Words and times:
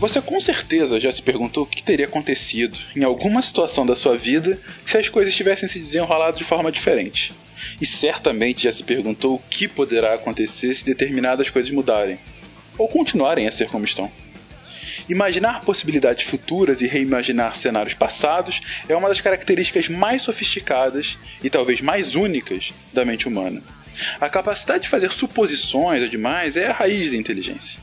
Você 0.00 0.20
com 0.22 0.40
certeza 0.40 0.98
já 0.98 1.12
se 1.12 1.20
perguntou 1.20 1.64
o 1.64 1.66
que 1.66 1.82
teria 1.82 2.06
acontecido 2.06 2.76
em 2.96 3.04
alguma 3.04 3.42
situação 3.42 3.84
da 3.84 3.94
sua 3.94 4.16
vida 4.16 4.58
se 4.86 4.96
as 4.96 5.08
coisas 5.08 5.34
tivessem 5.34 5.68
se 5.68 5.78
desenrolado 5.78 6.38
de 6.38 6.44
forma 6.44 6.72
diferente. 6.72 7.32
E 7.80 7.86
certamente 7.86 8.64
já 8.64 8.72
se 8.72 8.82
perguntou 8.82 9.34
o 9.34 9.42
que 9.50 9.68
poderá 9.68 10.14
acontecer 10.14 10.74
se 10.74 10.84
determinadas 10.84 11.50
coisas 11.50 11.70
mudarem 11.70 12.18
ou 12.78 12.88
continuarem 12.88 13.46
a 13.46 13.52
ser 13.52 13.68
como 13.68 13.84
estão. 13.84 14.10
Imaginar 15.08 15.62
possibilidades 15.62 16.24
futuras 16.24 16.80
e 16.80 16.86
reimaginar 16.86 17.56
cenários 17.56 17.94
passados 17.94 18.60
é 18.88 18.94
uma 18.94 19.08
das 19.08 19.20
características 19.20 19.88
mais 19.88 20.22
sofisticadas 20.22 21.18
e 21.42 21.50
talvez 21.50 21.80
mais 21.80 22.14
únicas 22.14 22.72
da 22.92 23.04
mente 23.04 23.26
humana. 23.26 23.62
A 24.20 24.28
capacidade 24.28 24.84
de 24.84 24.88
fazer 24.88 25.12
suposições 25.12 26.08
demais 26.10 26.56
é 26.56 26.68
a 26.68 26.72
raiz 26.72 27.10
da 27.10 27.16
inteligência 27.16 27.80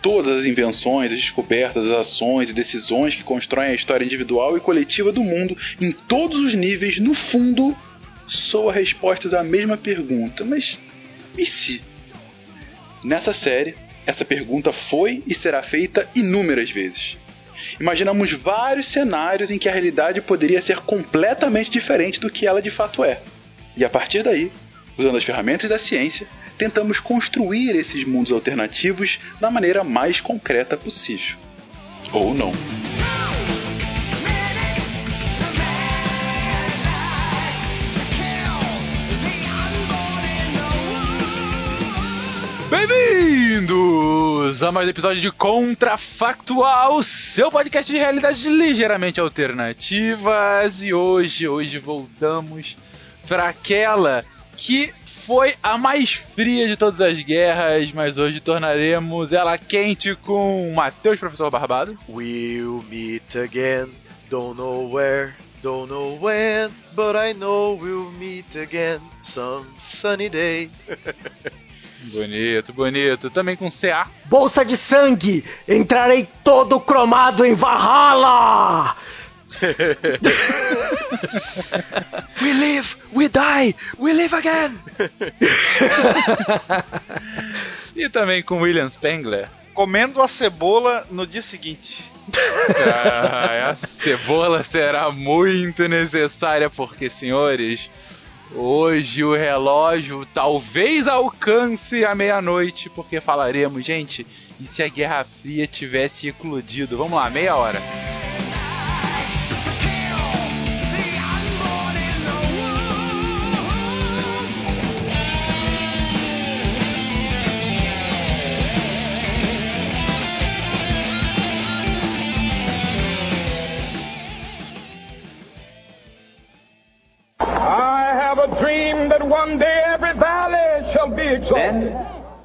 todas 0.00 0.38
as 0.38 0.46
invenções, 0.46 1.12
as 1.12 1.20
descobertas, 1.20 1.86
as 1.86 1.98
ações 1.98 2.50
e 2.50 2.52
decisões 2.52 3.14
que 3.14 3.22
constroem 3.22 3.70
a 3.70 3.74
história 3.74 4.04
individual 4.04 4.56
e 4.56 4.60
coletiva 4.60 5.12
do 5.12 5.22
mundo 5.22 5.56
em 5.80 5.92
todos 5.92 6.38
os 6.38 6.54
níveis, 6.54 6.98
no 6.98 7.14
fundo, 7.14 7.76
soa 8.28 8.72
respostas 8.72 9.34
à 9.34 9.42
mesma 9.42 9.76
pergunta. 9.76 10.44
Mas 10.44 10.78
e 11.36 11.44
se? 11.44 11.82
Nessa 13.02 13.32
série, 13.32 13.74
essa 14.06 14.24
pergunta 14.24 14.72
foi 14.72 15.22
e 15.26 15.34
será 15.34 15.62
feita 15.62 16.08
inúmeras 16.14 16.70
vezes. 16.70 17.16
Imaginamos 17.80 18.32
vários 18.32 18.86
cenários 18.86 19.50
em 19.50 19.58
que 19.58 19.68
a 19.68 19.72
realidade 19.72 20.20
poderia 20.20 20.62
ser 20.62 20.78
completamente 20.80 21.70
diferente 21.70 22.20
do 22.20 22.30
que 22.30 22.46
ela 22.46 22.62
de 22.62 22.70
fato 22.70 23.02
é. 23.02 23.20
E 23.76 23.84
a 23.84 23.90
partir 23.90 24.22
daí, 24.22 24.50
usando 24.96 25.16
as 25.16 25.24
ferramentas 25.24 25.68
da 25.68 25.78
ciência, 25.78 26.26
tentamos 26.56 27.00
construir 27.00 27.76
esses 27.76 28.04
mundos 28.04 28.32
alternativos 28.32 29.20
da 29.40 29.50
maneira 29.50 29.84
mais 29.84 30.20
concreta 30.20 30.76
possível. 30.76 31.36
Ou 32.12 32.34
não. 32.34 32.52
Bem-vindos 42.70 44.62
a 44.62 44.70
mais 44.70 44.86
um 44.86 44.90
episódio 44.90 45.22
de 45.22 45.32
Contrafactual, 45.32 47.02
seu 47.02 47.50
podcast 47.50 47.90
de 47.90 47.98
realidades 47.98 48.44
ligeiramente 48.44 49.18
alternativas. 49.18 50.82
E 50.82 50.92
hoje, 50.92 51.48
hoje 51.48 51.78
voltamos 51.78 52.76
para 53.26 53.48
aquela 53.48 54.22
que 54.54 54.92
foi 55.06 55.54
a 55.62 55.78
mais 55.78 56.12
fria 56.12 56.68
de 56.68 56.76
todas 56.76 57.00
as 57.00 57.22
guerras, 57.22 57.90
mas 57.92 58.18
hoje 58.18 58.38
tornaremos 58.38 59.32
ela 59.32 59.56
quente 59.56 60.14
com 60.16 60.70
Matheus 60.74 61.18
Professor 61.18 61.50
Barbado. 61.50 61.98
We'll 62.06 62.84
meet 62.90 63.34
again, 63.34 63.88
don't 64.28 64.58
know 64.58 64.92
where, 64.92 65.32
don't 65.62 65.90
know 65.90 66.18
when, 66.20 66.70
but 66.94 67.16
I 67.16 67.32
know 67.32 67.78
we'll 67.80 68.10
meet 68.10 68.56
again 68.56 69.00
some 69.22 69.66
sunny 69.80 70.28
day. 70.28 70.68
Bonito, 72.00 72.72
bonito. 72.72 73.28
Também 73.30 73.56
com 73.56 73.68
CA. 73.70 74.08
Bolsa 74.26 74.64
de 74.64 74.76
sangue! 74.76 75.44
Entrarei 75.66 76.28
todo 76.44 76.78
cromado 76.80 77.44
em 77.44 77.54
Valhalla! 77.54 78.96
we 82.42 82.52
live, 82.52 82.96
we 83.12 83.28
die, 83.28 83.74
we 83.98 84.12
live 84.12 84.34
again. 84.34 84.78
e 87.96 88.10
também 88.10 88.42
com 88.42 88.60
William 88.60 88.90
Spengler. 88.90 89.48
Comendo 89.72 90.20
a 90.20 90.28
cebola 90.28 91.06
no 91.10 91.26
dia 91.26 91.42
seguinte. 91.42 92.04
Ah, 92.76 93.70
a 93.70 93.74
cebola 93.74 94.62
será 94.62 95.10
muito 95.10 95.88
necessária 95.88 96.68
porque, 96.68 97.08
senhores, 97.08 97.90
hoje 98.54 99.24
o 99.24 99.34
relógio 99.34 100.26
talvez 100.32 101.06
alcance 101.06 102.04
a 102.04 102.14
meia-noite, 102.14 102.88
porque 102.90 103.20
falaremos, 103.20 103.84
gente, 103.84 104.26
e 104.60 104.64
se 104.66 104.82
a 104.82 104.88
Guerra 104.88 105.24
Fria 105.24 105.66
tivesse 105.66 106.28
eclodido? 106.28 106.96
Vamos 106.96 107.14
lá, 107.14 107.28
meia 107.30 107.56
hora. 107.56 107.78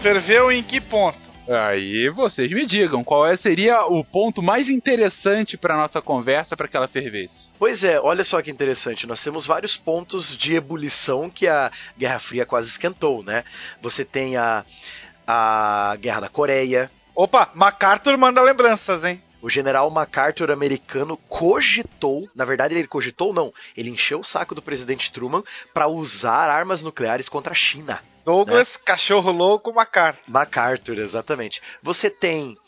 Ferveu 0.00 0.52
em 0.52 0.62
que 0.62 0.80
ponto? 0.80 1.26
Aí 1.48 2.08
vocês 2.08 2.50
me 2.50 2.66
digam 2.66 3.04
qual 3.04 3.24
é, 3.24 3.36
seria 3.36 3.86
o 3.86 4.04
ponto 4.04 4.42
mais 4.42 4.68
interessante 4.68 5.56
para 5.56 5.76
nossa 5.76 6.02
conversa 6.02 6.56
para 6.56 6.66
que 6.66 6.76
ela 6.76 6.88
fervesse. 6.88 7.50
Pois 7.58 7.84
é, 7.84 8.00
olha 8.00 8.24
só 8.24 8.42
que 8.42 8.50
interessante. 8.50 9.06
Nós 9.06 9.22
temos 9.22 9.46
vários 9.46 9.76
pontos 9.76 10.36
de 10.36 10.54
ebulição 10.54 11.30
que 11.30 11.46
a 11.46 11.70
Guerra 11.96 12.18
Fria 12.18 12.44
quase 12.44 12.68
esquentou, 12.68 13.22
né? 13.22 13.44
Você 13.80 14.04
tem 14.04 14.36
a, 14.36 14.64
a 15.26 15.96
Guerra 16.00 16.22
da 16.22 16.28
Coreia. 16.28 16.90
Opa, 17.14 17.50
MacArthur 17.54 18.18
manda 18.18 18.42
lembranças, 18.42 19.04
hein? 19.04 19.22
O 19.42 19.50
general 19.50 19.90
MacArthur 19.90 20.50
americano 20.50 21.16
cogitou, 21.28 22.28
na 22.34 22.44
verdade 22.44 22.74
ele 22.74 22.86
cogitou 22.86 23.32
não, 23.32 23.52
ele 23.76 23.90
encheu 23.90 24.20
o 24.20 24.24
saco 24.24 24.54
do 24.54 24.62
presidente 24.62 25.12
Truman 25.12 25.44
para 25.74 25.86
usar 25.86 26.50
armas 26.50 26.82
nucleares 26.82 27.28
contra 27.28 27.52
a 27.52 27.56
China. 27.56 28.02
Douglas, 28.24 28.74
né? 28.74 28.80
cachorro 28.84 29.30
louco, 29.30 29.72
MacArthur. 29.72 30.22
MacArthur, 30.26 30.98
exatamente. 30.98 31.62
Você 31.82 32.10
tem 32.10 32.58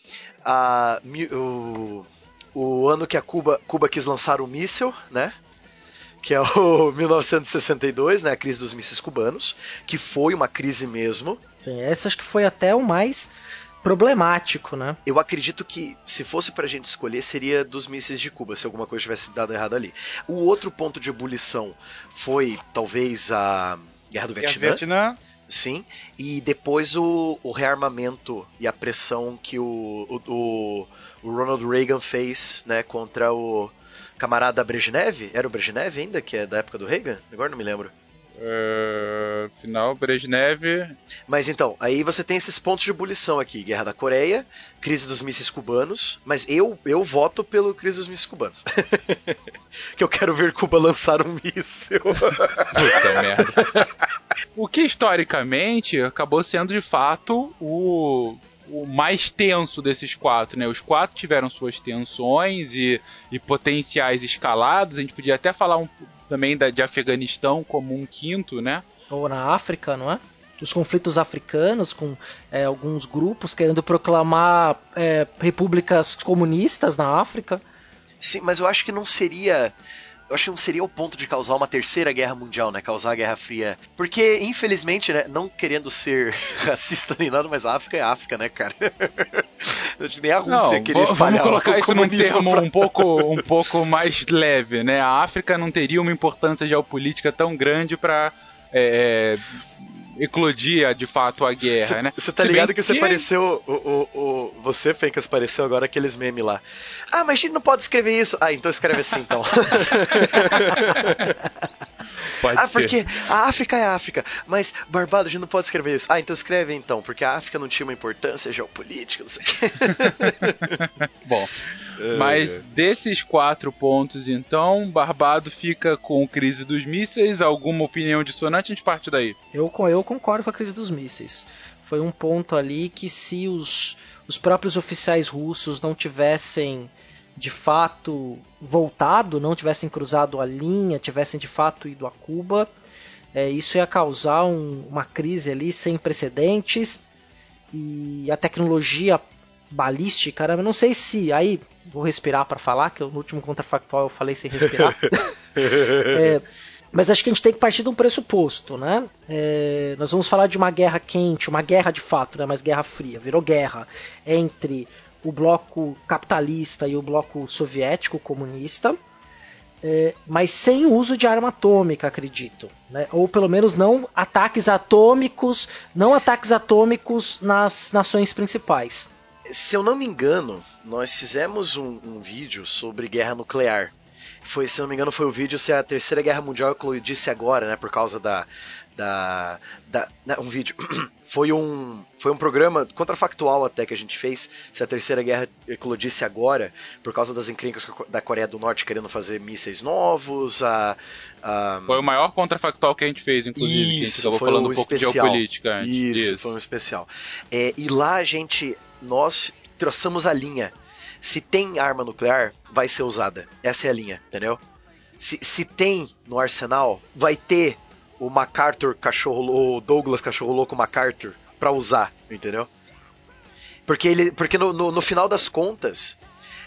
a, 0.45 1.01
o, 1.33 2.07
o 2.55 2.89
ano 2.89 3.07
que 3.07 3.17
a 3.17 3.23
Cuba, 3.23 3.61
Cuba 3.67 3.89
quis 3.89 4.05
lançar 4.05 4.41
o 4.41 4.47
míssil, 4.47 4.95
né? 5.11 5.33
que 6.23 6.35
é 6.35 6.41
o 6.41 6.93
1962, 6.97 8.23
né, 8.23 8.33
a 8.33 8.37
crise 8.37 8.61
dos 8.61 8.73
mísseis 8.73 9.01
cubanos, 9.01 9.57
que 9.87 9.97
foi 9.97 10.35
uma 10.35 10.49
crise 10.49 10.87
mesmo. 10.87 11.39
Sim, 11.61 11.81
essa 11.81 12.09
acho 12.09 12.19
que 12.19 12.25
foi 12.25 12.45
até 12.45 12.75
o 12.75 12.83
mais 12.83 13.31
problemático, 13.83 14.77
né? 14.77 14.97
Eu 15.07 15.19
acredito 15.19 15.65
que 15.65 15.97
se 16.05 16.25
fosse 16.25 16.53
pra 16.53 16.67
gente 16.67 16.85
escolher 16.85 17.23
seria 17.23 17.65
dos 17.65 17.87
mísseis 17.87 18.21
de 18.21 18.31
Cuba, 18.31 18.57
se 18.57 18.67
alguma 18.67 18.87
coisa 18.87 19.03
tivesse 19.03 19.31
dado 19.31 19.53
errado 19.53 19.75
ali. 19.75 19.95
O 20.27 20.35
outro 20.45 20.71
ponto 20.71 21.01
de 21.01 21.11
ebulição 21.11 21.75
foi 22.17 22.59
talvez 22.73 23.31
a 23.33 23.79
Guerra 24.11 24.27
do 24.29 24.35
Guerra 24.35 24.47
Vietnã. 24.53 24.69
Vietnã. 24.69 25.19
Sim, 25.49 25.83
e 26.19 26.43
depois 26.43 26.95
o, 26.95 27.39
o, 27.43 27.53
rearmamento 27.53 28.47
e 28.61 28.67
a 28.67 28.73
pressão 28.73 29.39
que 29.43 29.59
o, 29.59 30.21
o, 30.27 30.87
o, 31.23 31.31
Ronald 31.31 31.67
Reagan 31.67 32.01
fez 32.01 32.63
né, 32.67 32.83
contra 32.83 33.33
o 33.33 33.71
camarada 34.19 34.63
Brezhnev. 34.63 35.31
Era 35.33 35.47
o 35.47 35.51
Brezhnev 35.51 35.99
ainda, 35.99 36.21
que 36.21 36.37
é 36.37 36.47
da 36.47 36.59
época 36.59 36.77
do 36.77 36.85
Reagan? 36.85 37.19
Agora 37.33 37.49
não 37.49 37.57
me 37.57 37.65
lembro. 37.65 37.91
Uh, 38.41 39.51
final, 39.61 39.97
Brezhnev. 39.97 40.63
Mas 41.27 41.49
então, 41.49 41.77
aí 41.81 42.05
você 42.05 42.23
tem 42.23 42.37
esses 42.37 42.57
pontos 42.57 42.85
de 42.85 42.91
ebulição 42.91 43.41
aqui: 43.41 43.65
Guerra 43.65 43.85
da 43.85 43.93
Coreia, 43.93 44.47
crise 44.81 45.09
dos 45.09 45.21
mísseis 45.21 45.51
cubanos. 45.51 46.21
Mas 46.25 46.49
eu, 46.49 46.79
eu 46.85 47.03
voto 47.03 47.43
pelo 47.43 47.75
crise 47.75 47.99
dos 47.99 48.07
mísseis 48.07 48.27
cubanos. 48.27 48.65
que 49.97 50.05
eu 50.05 50.09
quero 50.09 50.33
ver 50.35 50.53
Cuba 50.53 50.79
lançar 50.79 51.21
um 51.27 51.37
míssil. 51.43 52.01
Puta 52.01 53.13
merda. 53.21 53.89
O 54.55 54.69
que 54.69 54.83
historicamente 54.83 56.01
acabou 56.01 56.43
sendo 56.45 56.73
de 56.73 56.81
fato 56.81 57.53
o 57.61 58.39
o 58.71 58.87
mais 58.87 59.31
tenso 59.31 59.81
desses 59.81 60.15
quatro, 60.15 60.59
né? 60.59 60.67
Os 60.67 60.81
quatro 60.81 61.17
tiveram 61.17 61.49
suas 61.49 61.81
tensões 61.81 62.73
e, 62.75 63.01
e 63.31 63.39
potenciais 63.39 64.23
escalados. 64.23 64.99
A 64.99 65.01
gente 65.01 65.13
podia 65.13 65.35
até 65.35 65.53
falar 65.53 65.77
um, 65.79 65.89
também 66.29 66.57
da, 66.57 66.71
de 66.71 66.83
Afeganistão 66.83 67.65
como 67.65 67.95
um 67.95 68.07
quinto, 68.07 68.61
né? 68.61 68.83
Ou 69.11 69.29
na 69.29 69.55
África, 69.55 69.97
não 69.97 70.13
é? 70.13 70.21
Os 70.61 70.73
conflitos 70.73 71.17
africanos 71.19 71.93
com 71.93 72.17
é, 72.51 72.65
alguns 72.65 73.07
grupos 73.07 73.55
querendo 73.55 73.83
proclamar 73.83 74.77
é, 74.97 75.27
repúblicas 75.41 76.17
comunistas 76.17 76.97
na 76.97 77.21
África. 77.21 77.63
Sim, 78.21 78.41
mas 78.41 78.59
eu 78.59 78.67
acho 78.67 78.85
que 78.85 78.91
não 78.91 79.05
seria 79.05 79.73
eu 80.29 80.35
acho 80.35 80.45
que 80.45 80.51
não 80.51 80.57
seria 80.57 80.85
o 80.85 80.89
ponto 80.89 81.17
de 81.17 81.27
causar 81.27 81.55
uma 81.55 81.67
terceira 81.67 82.13
guerra 82.13 82.35
mundial, 82.35 82.71
né? 82.71 82.83
Causar 82.83 83.13
a 83.13 83.15
Guerra 83.15 83.37
Fria. 83.37 83.79
Porque, 83.97 84.39
infelizmente, 84.43 85.13
né? 85.13 85.25
Não 85.29 85.49
querendo 85.49 85.91
ser 85.91 86.35
racista 86.65 87.17
nem 87.19 87.31
nada, 87.31 87.49
mas 87.49 87.65
a 87.65 87.75
África 87.75 87.97
é 87.97 88.03
África, 88.03 88.37
né, 88.37 88.49
cara? 88.49 88.75
nem 90.23 90.31
a 90.31 90.39
Rússia 90.39 90.79
não, 90.79 90.85
queria 90.85 91.03
espalhar 91.03 91.43
Vamos 91.43 91.63
colocar 91.63 91.79
isso 91.79 91.95
num 91.95 92.09
termo 92.09 92.51
pra... 92.51 92.61
um, 92.61 92.71
pouco, 92.71 93.33
um 93.33 93.43
pouco 93.43 93.87
mais 93.87 94.27
leve, 94.29 94.85
né? 94.85 95.01
A 95.01 95.23
África 95.23 95.57
não 95.57 95.71
teria 95.71 96.01
uma 96.01 96.13
importância 96.13 96.67
geopolítica 96.67 97.33
tão 97.33 97.57
grande 97.57 97.97
para 97.97 98.33
é, 98.73 99.37
é 99.37 99.98
eclodia 100.19 100.95
de 100.95 101.07
fato 101.07 101.45
a 101.45 101.53
guerra, 101.55 101.87
cê, 101.87 102.03
né? 102.03 102.13
Você 102.17 102.33
tá 102.33 102.43
Se 102.43 102.49
ligado 102.49 102.69
que, 102.69 102.75
que 102.75 102.83
você 102.83 102.97
apareceu, 102.97 103.63
o, 103.67 103.73
o, 103.73 104.09
o, 104.15 104.55
você, 104.63 104.93
Fencas, 104.95 105.27
apareceu 105.27 105.65
agora 105.65 105.85
aqueles 105.87 106.17
memes 106.17 106.45
lá. 106.45 106.61
Ah, 107.11 107.25
mas 107.25 107.39
a 107.39 107.43
gente 107.43 107.53
não 107.53 107.61
pode 107.61 107.83
escrever 107.83 108.19
isso. 108.21 108.37
Ah, 108.41 108.53
então 108.53 108.71
escreve 108.71 109.01
assim 109.01 109.21
então. 109.21 109.43
Pode 112.41 112.61
ah, 112.61 112.67
ser. 112.67 112.81
porque 112.81 113.07
a 113.29 113.49
África 113.49 113.77
é 113.77 113.85
a 113.85 113.95
África, 113.95 114.25
mas 114.47 114.73
Barbados 114.89 115.27
a 115.27 115.31
gente 115.31 115.41
não 115.41 115.49
pode 115.49 115.67
escrever 115.67 115.97
isso. 115.97 116.07
Ah, 116.09 116.21
então 116.21 116.35
escreve 116.35 116.75
então, 116.75 117.03
porque 117.03 117.25
a 117.25 117.33
África 117.33 117.59
não 117.59 117.69
tinha 117.69 117.87
uma 117.87 117.93
importância 117.93 118.53
geopolítica, 118.53 119.25
não 119.25 119.31
sei 119.31 119.43
o 119.43 119.47
quê. 119.47 121.11
Bom, 121.27 121.49
mas 122.17 122.63
desses 122.75 123.23
quatro 123.23 123.73
pontos, 123.73 124.29
então, 124.29 124.89
Barbado 124.91 125.51
fica 125.51 125.97
com 125.97 126.27
crise 126.27 126.65
dos 126.65 126.85
mísseis. 126.85 127.43
Alguma 127.43 127.85
opinião 127.85 128.23
dissonante? 128.23 128.73
A 128.73 128.75
gente 128.75 128.85
parte 128.85 129.11
daí. 129.11 129.35
Eu, 129.53 129.73
eu 129.89 130.05
concordo 130.05 130.45
com 130.45 130.51
a 130.51 130.53
crise 130.53 130.73
dos 130.73 130.91
mísseis. 130.91 131.47
Foi 131.87 132.01
um 132.01 132.11
ponto 132.11 132.55
ali 132.55 132.89
que 132.89 133.09
se 133.09 133.49
os, 133.49 133.97
os 134.27 134.39
próprios 134.39 134.77
oficiais 134.77 135.29
russos 135.29 135.81
não 135.81 135.95
tivessem 135.95 136.91
de 137.39 137.51
fato 137.51 138.39
voltado, 138.61 139.41
não 139.41 139.55
tivessem 139.55 139.89
cruzado 139.89 140.41
a 140.41 140.47
linha, 140.47 140.99
tivessem 140.99 141.39
de 141.39 141.47
fato 141.47 141.89
ido 141.89 142.07
a 142.07 142.11
Cuba, 142.11 142.69
é, 143.35 143.49
isso 143.49 143.77
ia 143.77 143.87
causar 143.87 144.45
um, 144.45 144.85
uma 144.89 145.05
crise 145.05 145.51
ali 145.51 145.73
sem 145.73 145.97
precedentes 145.97 146.99
e 147.73 148.29
a 148.31 148.37
tecnologia 148.37 149.21
balística, 149.71 150.45
eu 150.47 150.63
não 150.63 150.73
sei 150.73 150.95
se 150.95 151.33
aí 151.33 151.61
vou 151.87 152.03
respirar 152.03 152.45
para 152.47 152.59
falar, 152.59 152.91
que 152.91 153.03
no 153.03 153.17
último 153.17 153.41
contrafactual 153.41 154.05
eu 154.05 154.09
falei 154.09 154.35
sem 154.35 154.51
respirar. 154.51 154.97
é, 155.55 156.41
mas 156.91 157.11
acho 157.11 157.23
que 157.23 157.31
a 157.31 157.33
gente 157.33 157.43
tem 157.43 157.53
que 157.53 157.59
partir 157.59 157.83
de 157.83 157.89
um 157.89 157.95
pressuposto, 157.95 158.79
né? 158.79 159.05
É, 159.29 159.95
nós 159.99 160.11
vamos 160.11 160.27
falar 160.27 160.47
de 160.47 160.57
uma 160.57 160.71
guerra 160.71 160.99
quente, 160.99 161.51
uma 161.51 161.61
guerra 161.61 161.91
de 161.91 162.01
fato, 162.01 162.39
né? 162.39 162.47
Mas 162.47 162.63
guerra 162.63 162.83
fria, 162.83 163.19
virou 163.19 163.43
guerra 163.43 163.87
entre 164.27 164.89
o 165.25 165.33
bloco 165.33 165.97
capitalista 166.07 166.87
e 166.87 166.97
o 166.97 167.03
bloco 167.03 167.49
soviético 167.49 168.19
comunista, 168.19 168.97
é, 169.83 170.15
mas 170.27 170.51
sem 170.51 170.87
uso 170.87 171.17
de 171.17 171.27
arma 171.27 171.49
atômica, 171.49 172.09
acredito. 172.09 172.69
Né? 172.91 173.07
Ou 173.13 173.29
pelo 173.29 173.49
menos 173.49 173.75
não 173.75 174.09
ataques 174.15 174.69
atômicos, 174.69 175.69
não 175.95 176.15
ataques 176.15 176.53
atômicos 176.53 177.41
nas 177.41 177.93
nações 177.93 178.33
principais. 178.33 179.11
Se 179.51 179.75
eu 179.75 179.83
não 179.83 179.97
me 179.97 180.05
engano, 180.05 180.63
nós 180.85 181.15
fizemos 181.15 181.77
um, 181.77 181.99
um 182.05 182.21
vídeo 182.21 182.67
sobre 182.67 183.09
guerra 183.09 183.35
nuclear. 183.35 183.93
Foi, 184.43 184.69
se 184.69 184.81
não 184.81 184.89
me 184.89 184.95
engano, 184.95 185.13
foi 185.13 185.27
o 185.27 185.31
vídeo 185.31 185.59
se 185.59 185.73
a 185.73 185.83
Terceira 185.83 186.23
Guerra 186.23 186.41
Mundial 186.41 186.73
eclodisse 186.73 187.31
agora, 187.31 187.69
né? 187.69 187.77
Por 187.77 187.91
causa 187.91 188.21
da, 188.21 188.47
da, 188.99 189.61
da 189.87 190.09
né, 190.27 190.37
um 190.39 190.49
vídeo. 190.49 190.75
Foi 191.29 191.53
um 191.53 192.03
foi 192.19 192.33
um 192.33 192.39
programa 192.39 192.89
contrafactual 192.95 193.63
até 193.63 193.85
que 193.85 193.93
a 193.93 193.97
gente 193.97 194.17
fez 194.17 194.49
se 194.73 194.83
a 194.83 194.87
terceira 194.87 195.23
guerra 195.23 195.47
eclodisse 195.69 196.25
agora 196.25 196.73
por 197.03 197.13
causa 197.13 197.35
das 197.35 197.51
encrencas 197.51 197.87
da 198.09 198.23
Coreia 198.23 198.49
do 198.49 198.59
Norte 198.59 198.87
querendo 198.87 199.11
fazer 199.11 199.39
mísseis 199.39 199.83
novos 199.83 200.63
a, 200.63 200.97
a... 201.43 201.83
foi 201.85 201.99
o 201.99 202.03
maior 202.03 202.33
contrafactual 202.33 202.95
que 202.95 203.05
a 203.05 203.07
gente 203.07 203.21
fez 203.21 203.47
inclusive 203.47 204.03
isso, 204.03 204.23
que 204.23 204.27
a 204.27 204.31
gente 204.31 204.41
falando 204.41 204.69
um, 204.69 204.71
um 204.71 204.75
pouco 204.75 204.95
especial. 204.95 205.11
de 205.11 205.19
geopolítica 205.19 205.83
isso, 205.83 206.19
isso, 206.19 206.39
foi 206.39 206.53
um 206.53 206.57
especial. 206.57 207.07
É, 207.53 207.75
e 207.77 207.89
lá 207.89 208.15
a 208.15 208.25
gente 208.25 208.75
nós 209.03 209.53
traçamos 209.77 210.27
a 210.27 210.33
linha. 210.33 210.73
Se 211.21 211.43
tem 211.43 211.79
arma 211.79 212.05
nuclear 212.05 212.55
vai 212.73 212.89
ser 212.89 213.03
usada. 213.03 213.47
Essa 213.63 213.87
é 213.87 213.91
a 213.91 213.93
linha 213.93 214.23
entendeu? 214.29 214.59
Se, 215.19 215.39
se 215.43 215.67
tem 215.67 216.09
no 216.27 216.39
arsenal 216.39 217.03
vai 217.15 217.37
ter 217.37 217.77
o 218.19 218.29
MacArthur 218.29 218.95
cachorro, 218.95 219.77
o 219.77 219.81
Douglas 219.81 220.21
cachorro 220.21 220.53
louco 220.53 220.75
MacArthur 220.75 221.35
para 221.59 221.71
usar, 221.71 222.13
entendeu? 222.31 222.69
Porque 223.87 224.09
ele, 224.09 224.33
porque 224.33 224.59
no, 224.59 224.73
no, 224.73 224.93
no 224.93 225.01
final 225.01 225.29
das 225.29 225.49
contas, 225.49 226.17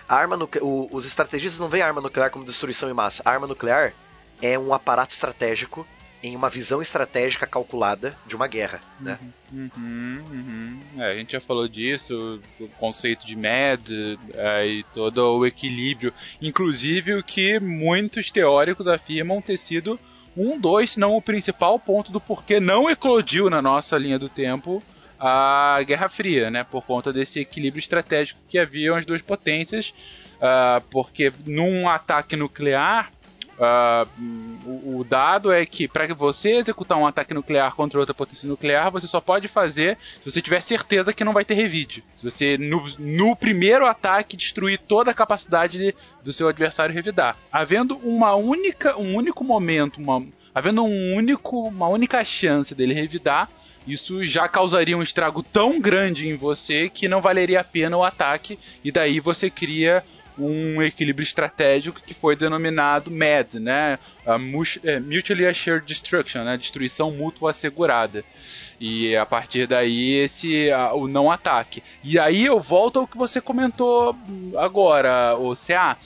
a 0.07 0.15
arma 0.15 0.38
o, 0.62 0.89
os 0.92 1.06
estrategistas 1.06 1.59
não 1.59 1.69
veem 1.69 1.83
a 1.83 1.88
arma 1.88 2.01
nuclear 2.01 2.31
como 2.31 2.45
destruição 2.45 2.89
em 2.89 2.94
massa. 2.94 3.21
A 3.25 3.30
arma 3.30 3.48
nuclear 3.48 3.94
é 4.42 4.57
um 4.57 4.74
aparato 4.74 5.13
estratégico 5.13 5.86
em 6.23 6.35
uma 6.35 6.50
visão 6.50 6.81
estratégica 6.81 7.47
calculada 7.47 8.15
de 8.27 8.35
uma 8.35 8.47
guerra, 8.47 8.79
né? 9.00 9.18
Uhum, 9.51 10.23
uhum. 10.31 10.79
É, 10.97 11.12
a 11.12 11.15
gente 11.15 11.31
já 11.31 11.41
falou 11.41 11.68
disso, 11.68 12.39
o 12.59 12.68
conceito 12.68 13.25
de 13.25 13.35
MED 13.35 14.19
é, 14.33 14.68
e 14.68 14.83
todo 14.94 15.18
o 15.38 15.45
equilíbrio, 15.45 16.13
inclusive 16.41 17.15
o 17.15 17.23
que 17.23 17.59
muitos 17.59 18.29
teóricos 18.31 18.88
afirmam 18.88 19.41
ter 19.41 19.57
sido 19.57 20.00
um, 20.38 20.59
dois, 20.59 20.91
se 20.91 21.00
não 21.00 21.18
o 21.18 21.21
principal 21.21 21.77
ponto 21.79 22.12
do 22.12 22.21
porquê 22.21 22.59
não 22.59 22.89
eclodiu 22.89 23.50
na 23.50 23.62
nossa 23.62 23.97
linha 23.97 24.18
do 24.18 24.29
tempo 24.29 24.81
a 25.19 25.79
Guerra 25.83 26.09
Fria, 26.09 26.50
né? 26.50 26.63
Por 26.63 26.83
conta 26.83 27.13
desse 27.13 27.39
equilíbrio 27.39 27.79
estratégico 27.79 28.39
que 28.50 28.57
havia 28.57 28.97
as 28.97 29.06
duas 29.06 29.21
potências, 29.21 29.94
uh, 30.38 30.81
porque 30.89 31.31
num 31.45 31.88
ataque 31.88 32.35
nuclear 32.35 33.12
Uh, 33.57 34.97
o, 34.97 35.04
dado 35.04 35.52
é 35.52 35.66
que 35.66 35.87
para 35.87 36.11
você 36.16 36.54
executar 36.54 36.97
um 36.97 37.06
ataque 37.06 37.33
nuclear 37.33 37.76
contra 37.76 37.99
outra 37.99 38.14
potência 38.14 38.47
nuclear, 38.47 38.90
você 38.90 39.06
só 39.06 39.21
pode 39.21 39.47
fazer 39.47 39.97
se 40.23 40.31
você 40.31 40.42
tiver 40.42 40.61
certeza 40.61 41.14
que 41.14 41.23
não 41.23 41.33
vai 41.33 41.45
ter 41.45 41.54
revide. 41.54 42.04
Se 42.16 42.23
você, 42.23 42.57
no, 42.57 42.83
no 42.97 43.35
primeiro 43.35 43.85
ataque, 43.85 44.35
destruir 44.35 44.80
toda 44.80 45.11
a 45.11 45.14
capacidade 45.14 45.78
de, 45.78 45.95
do 46.23 46.33
seu 46.33 46.47
adversário 46.47 46.95
revidar. 46.95 47.37
Havendo 47.52 47.97
uma 47.97 48.35
única, 48.35 48.97
um 48.97 49.16
único 49.16 49.44
momento, 49.44 49.97
uma, 49.97 50.26
havendo 50.56 50.83
um 50.83 51.16
único, 51.16 51.68
uma 51.68 51.87
única 51.87 52.23
chance 52.23 52.73
dele 52.73 52.94
revidar, 52.94 53.49
isso 53.85 54.23
já 54.23 54.47
causaria 54.47 54.97
um 54.97 55.04
estrago 55.04 55.42
tão 55.44 55.80
grande 55.80 56.28
em 56.28 56.35
você 56.35 56.90
que 56.90 57.07
não 57.07 57.21
valeria 57.21 57.61
a 57.61 57.64
pena 57.64 57.97
o 57.97 58.04
ataque, 58.04 58.57
e 58.83 58.92
daí 58.92 59.19
você 59.19 59.49
cria 59.49 60.04
um 60.38 60.81
equilíbrio 60.81 61.23
estratégico 61.23 62.02
que 62.02 62.14
foi 62.14 62.35
denominado 62.35 63.11
MAD, 63.11 63.59
né? 63.59 64.00
A 64.26 64.35
é, 64.83 65.00
Mutually 65.00 65.45
Assured 65.45 65.85
Destruction, 65.85 66.44
né? 66.44 66.57
Destruição 66.57 67.11
mútua 67.11 67.52
assegurada. 67.52 68.23
E 68.80 69.16
a 69.16 69.26
partir 69.26 69.68
daí 69.68 70.14
esse 70.16 70.69
o 70.94 71.07
não 71.07 71.31
ataque. 71.31 71.83
E 72.04 72.18
aí 72.18 72.45
eu 72.45 72.59
volto 72.59 73.00
ao 73.00 73.07
que 73.07 73.18
você 73.18 73.40
comentou 73.40 74.16
agora, 74.57 75.35
o 75.38 75.56
CA. 75.56 75.97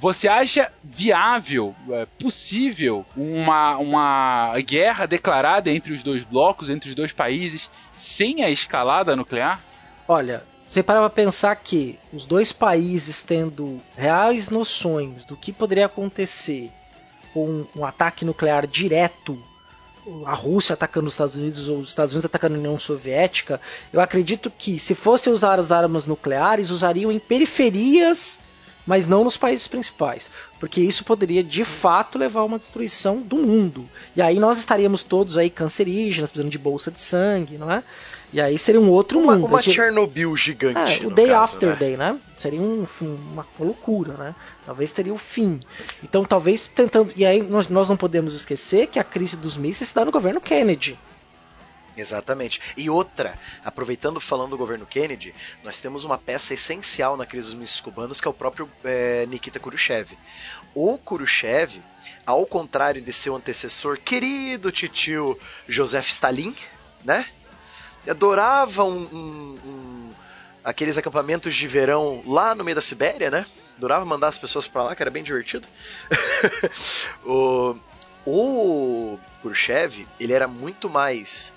Você 0.00 0.28
acha 0.28 0.70
viável, 0.82 1.74
é, 1.90 2.06
possível, 2.20 3.04
uma, 3.16 3.76
uma 3.78 4.54
guerra 4.60 5.06
declarada 5.06 5.70
entre 5.70 5.92
os 5.92 6.04
dois 6.04 6.22
blocos, 6.22 6.70
entre 6.70 6.90
os 6.90 6.94
dois 6.94 7.10
países, 7.10 7.68
sem 7.92 8.44
a 8.44 8.50
escalada 8.50 9.16
nuclear? 9.16 9.60
Olha, 10.06 10.44
você 10.68 10.82
para 10.82 11.00
pra 11.00 11.08
pensar 11.08 11.56
que 11.56 11.98
os 12.12 12.26
dois 12.26 12.52
países 12.52 13.22
tendo 13.22 13.80
reais 13.96 14.50
noções 14.50 15.24
do 15.24 15.34
que 15.34 15.50
poderia 15.50 15.86
acontecer 15.86 16.70
com 17.32 17.64
um 17.74 17.86
ataque 17.86 18.22
nuclear 18.22 18.66
direto, 18.66 19.42
a 20.26 20.34
Rússia 20.34 20.74
atacando 20.74 21.06
os 21.06 21.14
Estados 21.14 21.36
Unidos 21.36 21.70
ou 21.70 21.78
os 21.78 21.88
Estados 21.88 22.12
Unidos 22.12 22.26
atacando 22.26 22.56
a 22.56 22.58
União 22.58 22.78
Soviética, 22.78 23.58
eu 23.90 23.98
acredito 23.98 24.50
que 24.50 24.78
se 24.78 24.94
fosse 24.94 25.30
usar 25.30 25.58
as 25.58 25.72
armas 25.72 26.04
nucleares, 26.04 26.70
usariam 26.70 27.10
em 27.10 27.18
periferias 27.18 28.40
mas 28.88 29.06
não 29.06 29.22
nos 29.22 29.36
países 29.36 29.68
principais, 29.68 30.30
porque 30.58 30.80
isso 30.80 31.04
poderia 31.04 31.44
de 31.44 31.62
fato 31.62 32.18
levar 32.18 32.40
a 32.40 32.44
uma 32.44 32.58
destruição 32.58 33.20
do 33.20 33.36
mundo. 33.36 33.86
E 34.16 34.22
aí 34.22 34.38
nós 34.40 34.58
estaríamos 34.58 35.02
todos 35.02 35.36
aí 35.36 35.50
cancerígenas, 35.50 36.30
precisando 36.30 36.50
de 36.50 36.56
bolsa 36.56 36.90
de 36.90 36.98
sangue, 36.98 37.58
não 37.58 37.70
é? 37.70 37.84
E 38.32 38.40
aí 38.40 38.58
seria 38.58 38.80
um 38.80 38.90
outro 38.90 39.18
uma, 39.18 39.34
mundo. 39.34 39.46
Uma. 39.46 39.62
Chernobyl 39.62 40.36
gigante. 40.36 41.04
É, 41.04 41.06
o 41.06 41.10
Day 41.10 41.28
caso, 41.28 41.54
After 41.54 41.70
né? 41.70 41.76
Day, 41.76 41.96
né? 41.96 42.20
Seria 42.36 42.60
um, 42.60 42.86
uma 43.00 43.46
loucura, 43.58 44.12
né? 44.14 44.34
Talvez 44.66 44.92
teria 44.92 45.14
o 45.14 45.18
fim. 45.18 45.60
Então 46.02 46.24
talvez 46.24 46.66
tentando. 46.66 47.12
E 47.16 47.24
aí 47.24 47.42
nós, 47.42 47.68
nós 47.68 47.88
não 47.88 47.96
podemos 47.96 48.34
esquecer 48.34 48.86
que 48.88 48.98
a 48.98 49.04
crise 49.04 49.36
dos 49.36 49.56
mísseis 49.56 49.88
se 49.88 49.94
dá 49.94 50.04
no 50.04 50.12
governo 50.12 50.40
Kennedy. 50.40 50.98
Exatamente. 51.96 52.60
E 52.76 52.88
outra, 52.88 53.36
aproveitando 53.64 54.20
falando 54.20 54.50
do 54.50 54.56
governo 54.56 54.86
Kennedy, 54.86 55.34
nós 55.64 55.78
temos 55.78 56.04
uma 56.04 56.16
peça 56.16 56.54
essencial 56.54 57.16
na 57.16 57.26
crise 57.26 57.46
dos 57.46 57.54
mísseis 57.54 57.80
cubanos 57.80 58.20
que 58.20 58.28
é 58.28 58.30
o 58.30 58.34
próprio 58.34 58.70
é, 58.84 59.26
Nikita 59.26 59.58
Khrushchev. 59.58 60.16
O 60.74 60.96
Khrushchev, 60.96 61.82
ao 62.24 62.46
contrário 62.46 63.02
de 63.02 63.12
seu 63.12 63.34
antecessor, 63.34 63.98
querido 63.98 64.70
titio 64.70 65.36
Joseph 65.66 66.08
Stalin, 66.08 66.54
né? 67.04 67.26
Adorava 68.08 68.84
um, 68.84 69.02
um, 69.12 69.58
um, 69.64 70.10
aqueles 70.64 70.96
acampamentos 70.96 71.54
de 71.54 71.66
verão 71.66 72.22
lá 72.26 72.54
no 72.54 72.64
meio 72.64 72.74
da 72.74 72.80
Sibéria, 72.82 73.30
né? 73.30 73.46
Adorava 73.76 74.04
mandar 74.04 74.28
as 74.28 74.38
pessoas 74.38 74.66
para 74.66 74.82
lá, 74.82 74.96
que 74.96 75.02
era 75.02 75.10
bem 75.10 75.22
divertido. 75.22 75.66
o, 77.24 77.76
o 78.26 79.18
Khrushchev, 79.42 80.06
ele 80.18 80.32
era 80.32 80.48
muito 80.48 80.90
mais 80.90 81.52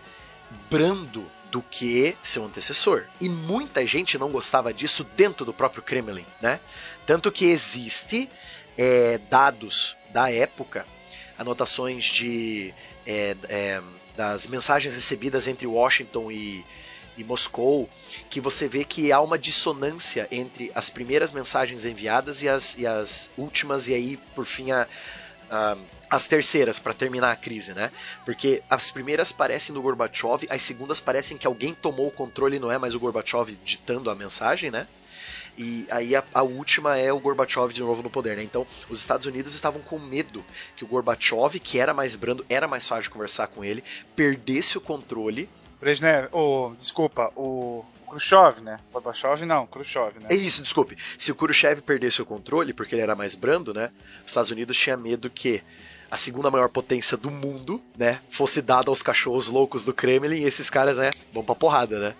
brando 0.69 1.25
do 1.51 1.61
que 1.61 2.15
seu 2.23 2.45
antecessor. 2.45 3.05
E 3.19 3.27
muita 3.27 3.85
gente 3.85 4.17
não 4.17 4.29
gostava 4.29 4.73
disso 4.73 5.03
dentro 5.15 5.45
do 5.45 5.53
próprio 5.53 5.83
Kremlin, 5.83 6.25
né? 6.41 6.59
Tanto 7.05 7.31
que 7.31 7.45
existe 7.45 8.29
é, 8.77 9.17
dados 9.29 9.97
da 10.11 10.31
época, 10.31 10.85
anotações 11.37 12.03
de 12.03 12.73
é, 13.05 13.35
é, 13.49 13.81
das 14.15 14.47
mensagens 14.47 14.93
recebidas 14.93 15.47
entre 15.47 15.65
Washington 15.65 16.31
e, 16.31 16.65
e 17.17 17.23
Moscou, 17.23 17.89
que 18.29 18.39
você 18.39 18.67
vê 18.67 18.83
que 18.83 19.11
há 19.11 19.21
uma 19.21 19.37
dissonância 19.37 20.27
entre 20.31 20.71
as 20.75 20.89
primeiras 20.89 21.31
mensagens 21.31 21.85
enviadas 21.85 22.43
e 22.43 22.49
as, 22.49 22.77
e 22.77 22.85
as 22.85 23.31
últimas, 23.37 23.87
e 23.87 23.93
aí, 23.93 24.17
por 24.35 24.45
fim, 24.45 24.71
a, 24.71 24.87
a 25.49 25.77
as 26.11 26.27
terceiras 26.27 26.77
para 26.77 26.93
terminar 26.93 27.31
a 27.31 27.35
crise, 27.37 27.73
né? 27.73 27.89
Porque 28.25 28.61
as 28.69 28.91
primeiras 28.91 29.31
parecem 29.31 29.73
do 29.73 29.81
Gorbachev, 29.81 30.45
as 30.49 30.61
segundas 30.61 30.99
parecem 30.99 31.37
que 31.37 31.47
alguém 31.47 31.73
tomou 31.73 32.07
o 32.07 32.11
controle, 32.11 32.59
não 32.59 32.69
é 32.69 32.77
mais 32.77 32.93
o 32.93 32.99
Gorbachev 32.99 33.57
ditando 33.63 34.09
a 34.09 34.15
mensagem, 34.15 34.69
né? 34.69 34.87
E 35.57 35.85
aí 35.89 36.15
a, 36.15 36.23
a, 36.33 36.43
última 36.43 36.97
é 36.97 37.11
o 37.11 37.19
Gorbachev 37.19 37.73
de 37.73 37.81
novo 37.81 38.01
no 38.01 38.09
poder, 38.09 38.37
né? 38.37 38.43
Então, 38.43 38.65
os 38.89 38.99
Estados 38.99 39.25
Unidos 39.25 39.53
estavam 39.53 39.81
com 39.81 39.99
medo 39.99 40.43
que 40.75 40.83
o 40.83 40.87
Gorbachev, 40.87 41.59
que 41.59 41.79
era 41.79 41.93
mais 41.93 42.15
brando, 42.15 42.45
era 42.49 42.67
mais 42.67 42.87
fácil 42.87 43.03
de 43.03 43.09
conversar 43.09 43.47
com 43.47 43.63
ele, 43.63 43.83
perdesse 44.15 44.77
o 44.77 44.81
controle. 44.81 45.49
Brezhnev, 45.79 46.29
oh, 46.31 46.73
desculpa, 46.79 47.31
o 47.35 47.83
Khrushchev, 48.07 48.61
né? 48.61 48.79
Gorbachev 48.91 49.45
não, 49.45 49.65
Khrushchev, 49.67 50.19
né? 50.19 50.27
É 50.29 50.35
isso, 50.35 50.61
desculpe. 50.61 50.97
Se 51.17 51.31
o 51.31 51.35
Khrushchev 51.35 51.81
perdesse 51.81 52.21
o 52.21 52.25
controle, 52.25 52.73
porque 52.73 52.95
ele 52.95 53.01
era 53.01 53.15
mais 53.15 53.35
brando, 53.35 53.73
né? 53.73 53.91
Os 54.25 54.31
Estados 54.31 54.51
Unidos 54.51 54.77
tinha 54.77 54.97
medo 54.97 55.29
que 55.29 55.63
a 56.11 56.17
segunda 56.17 56.51
maior 56.51 56.67
potência 56.67 57.15
do 57.15 57.31
mundo, 57.31 57.81
né, 57.97 58.19
fosse 58.29 58.61
dada 58.61 58.89
aos 58.89 59.01
cachorros 59.01 59.47
loucos 59.47 59.85
do 59.85 59.93
Kremlin 59.93 60.41
e 60.41 60.43
esses 60.43 60.69
caras, 60.69 60.97
né, 60.97 61.09
vão 61.31 61.41
pra 61.41 61.55
porrada, 61.55 61.99
né? 61.99 62.15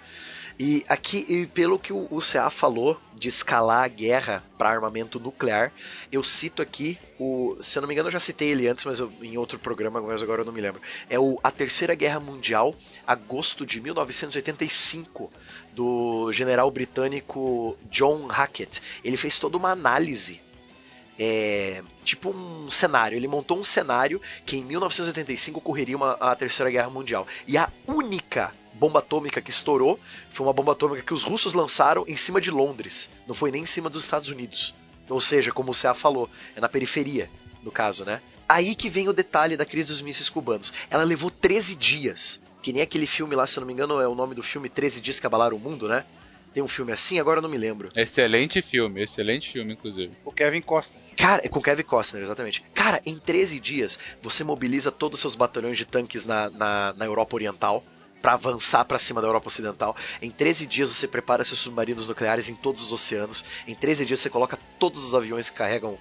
E 0.60 0.86
aqui, 0.88 1.26
e 1.28 1.46
pelo 1.48 1.80
que 1.80 1.92
o 1.94 2.20
CA 2.20 2.50
falou 2.50 3.00
de 3.16 3.28
escalar 3.28 3.84
a 3.84 3.88
guerra 3.88 4.44
para 4.58 4.70
armamento 4.70 5.20
nuclear, 5.20 5.72
eu 6.12 6.24
cito 6.24 6.62
aqui 6.62 6.98
o, 7.20 7.56
se 7.62 7.78
eu 7.78 7.82
não 7.82 7.88
me 7.88 7.94
engano, 7.94 8.08
eu 8.08 8.12
já 8.12 8.20
citei 8.20 8.50
ele 8.50 8.68
antes, 8.68 8.86
mas 8.86 9.00
eu, 9.00 9.12
em 9.22 9.38
outro 9.38 9.60
programa, 9.60 10.02
mas 10.02 10.22
agora 10.22 10.42
eu 10.42 10.46
não 10.46 10.54
me 10.54 10.62
lembro. 10.62 10.82
É 11.10 11.20
o 11.20 11.40
a 11.44 11.52
Terceira 11.52 11.96
Guerra 11.96 12.20
Mundial, 12.20 12.76
agosto 13.06 13.66
de 13.66 13.80
1985, 13.80 15.32
do 15.74 16.32
general 16.32 16.70
britânico 16.70 17.78
John 17.90 18.28
Hackett. 18.28 18.82
Ele 19.04 19.18
fez 19.18 19.38
toda 19.38 19.58
uma 19.58 19.72
análise 19.72 20.42
é, 21.20 21.84
tipo 22.04 22.30
um 22.30 22.70
cenário. 22.70 23.16
Ele 23.16 23.28
montou 23.28 23.60
um 23.60 23.64
cenário 23.64 24.20
que 24.46 24.58
em 24.58 24.66
1985 24.66 25.60
ocorreria 25.60 25.96
uma, 25.96 26.14
a 26.14 26.36
Terceira 26.36 26.72
Guerra 26.72 26.90
Mundial. 26.90 27.28
E 27.48 27.58
a 27.58 27.72
única 27.88 28.52
bomba 28.74 29.00
atômica 29.00 29.42
que 29.42 29.50
estourou 29.50 30.00
foi 30.32 30.46
uma 30.46 30.54
bomba 30.54 30.72
atômica 30.72 31.04
que 31.04 31.14
os 31.14 31.24
russos 31.24 31.54
lançaram 31.54 32.04
em 32.08 32.16
cima 32.16 32.40
de 32.40 32.52
Londres. 32.52 33.12
Não 33.28 33.36
foi 33.36 33.52
nem 33.52 33.64
em 33.64 33.68
cima 33.68 33.90
dos 33.90 34.04
Estados 34.04 34.30
Unidos. 34.30 34.74
Ou 35.10 35.20
seja, 35.20 35.52
como 35.52 35.72
o 35.72 35.76
CA 35.76 35.94
falou, 35.94 36.30
é 36.56 36.62
na 36.62 36.70
periferia, 36.70 37.30
no 37.64 37.72
caso, 37.72 38.06
né? 38.06 38.22
Aí 38.48 38.76
que 38.76 38.90
vem 38.90 39.08
o 39.08 39.14
detalhe 39.14 39.56
da 39.56 39.66
crise 39.66 39.90
dos 39.90 40.02
mísseis 40.02 40.30
cubanos. 40.30 40.74
Ela 40.90 41.04
levou 41.04 41.30
13 41.30 41.76
dias. 41.76 42.40
Que 42.62 42.72
nem 42.72 42.82
aquele 42.82 43.08
filme 43.08 43.36
lá, 43.36 43.48
se 43.48 43.58
eu 43.58 43.62
não 43.62 43.68
me 43.68 43.74
engano, 43.74 44.00
é 44.00 44.08
o 44.08 44.14
nome 44.14 44.36
do 44.36 44.44
filme 44.44 44.70
13 44.70 45.02
Dias 45.02 45.20
que 45.20 45.26
Abalaram 45.26 45.58
o 45.58 45.60
Mundo, 45.60 45.88
né? 45.88 46.06
Tem 46.54 46.62
um 46.62 46.68
filme 46.68 46.92
assim, 46.92 47.18
agora 47.18 47.40
eu 47.40 47.42
não 47.42 47.50
me 47.50 47.58
lembro. 47.58 47.88
Excelente 47.96 48.62
filme, 48.62 49.02
excelente 49.02 49.52
filme, 49.52 49.74
inclusive. 49.74 50.12
O 50.26 50.32
Kevin 50.32 50.62
Costner. 50.62 51.02
Cara, 51.16 51.42
é 51.46 51.48
com 51.48 51.62
Kevin 51.62 51.84
Costner, 51.84 52.24
exatamente. 52.24 52.62
Cara, 52.74 53.02
em 53.06 53.18
13 53.18 53.60
dias, 53.60 53.98
você 54.22 54.44
mobiliza 54.44 54.92
todos 54.92 55.18
os 55.18 55.22
seus 55.22 55.36
batalhões 55.36 55.78
de 55.78 55.86
tanques 55.86 56.26
na, 56.26 56.50
na, 56.50 56.94
na 56.94 57.06
Europa 57.06 57.36
Oriental 57.36 57.84
para 58.22 58.34
avançar 58.34 58.86
para 58.86 59.00
cima 59.00 59.22
da 59.22 59.28
Europa 59.28 59.48
Ocidental. 59.48 59.96
Em 60.22 60.30
13 60.30 60.66
dias 60.66 60.90
você 60.90 61.08
prepara 61.08 61.44
seus 61.44 61.60
submarinos 61.60 62.08
nucleares 62.08 62.48
em 62.48 62.56
todos 62.56 62.84
os 62.84 62.94
oceanos. 62.94 63.44
Em 63.68 63.76
13 63.76 64.06
dias 64.06 64.20
você 64.20 64.30
coloca 64.30 64.60
todos 64.78 65.04
os 65.04 65.16
aviões 65.16 65.50
que 65.50 65.58
carregam 65.58 65.98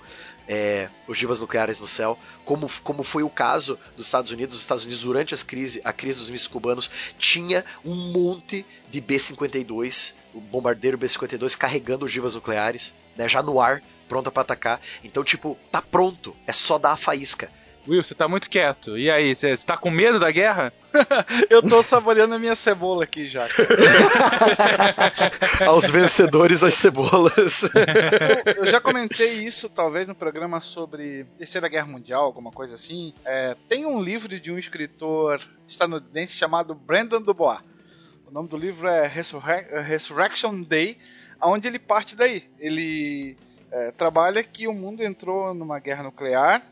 é, 0.49 0.89
ogivas 1.07 1.39
nucleares 1.39 1.79
no 1.79 1.87
céu, 1.87 2.19
como, 2.45 2.69
como 2.83 3.05
foi 3.05 3.23
o 3.23 3.31
caso 3.31 3.79
dos 3.97 4.07
Estados 4.07 4.33
Unidos. 4.33 4.57
Os 4.57 4.63
Estados 4.63 4.85
Unidos, 4.85 5.01
durante 5.01 5.33
as 5.33 5.43
crise, 5.43 5.81
a 5.85 5.93
crise 5.93 6.19
dos 6.19 6.29
mísseis 6.29 6.49
cubanos, 6.49 6.91
tinha 7.17 7.65
um 7.85 7.95
monte 7.95 8.67
de 8.91 9.01
B-52, 9.01 10.13
o 10.35 10.41
bombardeiro 10.41 10.99
B-52 10.99 11.57
carregando 11.57 12.05
ogivas 12.05 12.35
nucleares, 12.35 12.93
né, 13.17 13.29
já 13.29 13.41
no 13.43 13.61
ar, 13.61 13.81
pronta 14.09 14.31
para 14.31 14.43
atacar. 14.43 14.81
Então, 15.05 15.23
tipo, 15.23 15.57
tá 15.71 15.81
pronto, 15.81 16.35
é 16.47 16.53
só 16.53 16.79
dar 16.79 16.93
a 16.93 16.97
faísca. 16.97 17.49
Will, 17.89 18.05
você 18.05 18.15
tá 18.15 18.29
muito 18.29 18.51
quieto. 18.51 18.99
E 18.99 19.11
aí, 19.11 19.35
você 19.35 19.57
tá 19.57 19.77
com 19.77 19.91
medo 19.91 20.21
da 20.21 20.31
guerra? 20.31 20.73
eu 21.49 21.63
tô 21.63 21.83
saboreando 21.83 22.35
a 22.35 22.39
minha 22.39 22.55
cebola 22.55 23.05
aqui 23.05 23.29
já. 23.29 23.47
Aos 25.67 25.89
vencedores 25.89 26.63
as 26.63 26.75
cebolas. 26.75 27.65
eu, 28.45 28.65
eu, 28.65 28.67
já 28.67 28.81
comentei 28.81 29.45
isso 29.45 29.69
talvez 29.69 30.07
no 30.07 30.15
programa 30.15 30.61
sobre 30.61 31.25
Terceira 31.39 31.69
Guerra 31.69 31.87
Mundial, 31.87 32.25
alguma 32.25 32.51
coisa 32.51 32.75
assim. 32.75 33.15
É, 33.25 33.57
tem 33.69 33.87
um 33.87 34.03
livro 34.03 34.39
de 34.39 34.53
um 34.53 34.59
escritor 34.59 35.41
estadunidense 35.67 36.37
chamado 36.37 36.75
Brandon 36.75 37.23
Dubois. 37.23 37.61
O 38.27 38.31
nome 38.31 38.49
do 38.49 38.57
livro 38.57 38.89
é 38.89 39.07
Resurrection 39.07 40.63
Day, 40.63 40.99
onde 41.43 41.67
ele 41.67 41.79
parte 41.79 42.15
daí. 42.15 42.45
Ele 42.59 43.37
é, 43.73 43.91
trabalha 43.93 44.45
que 44.45 44.69
o 44.69 44.75
mundo 44.75 45.03
entrou 45.03 45.55
numa 45.55 45.79
guerra 45.79 46.03
nuclear 46.03 46.63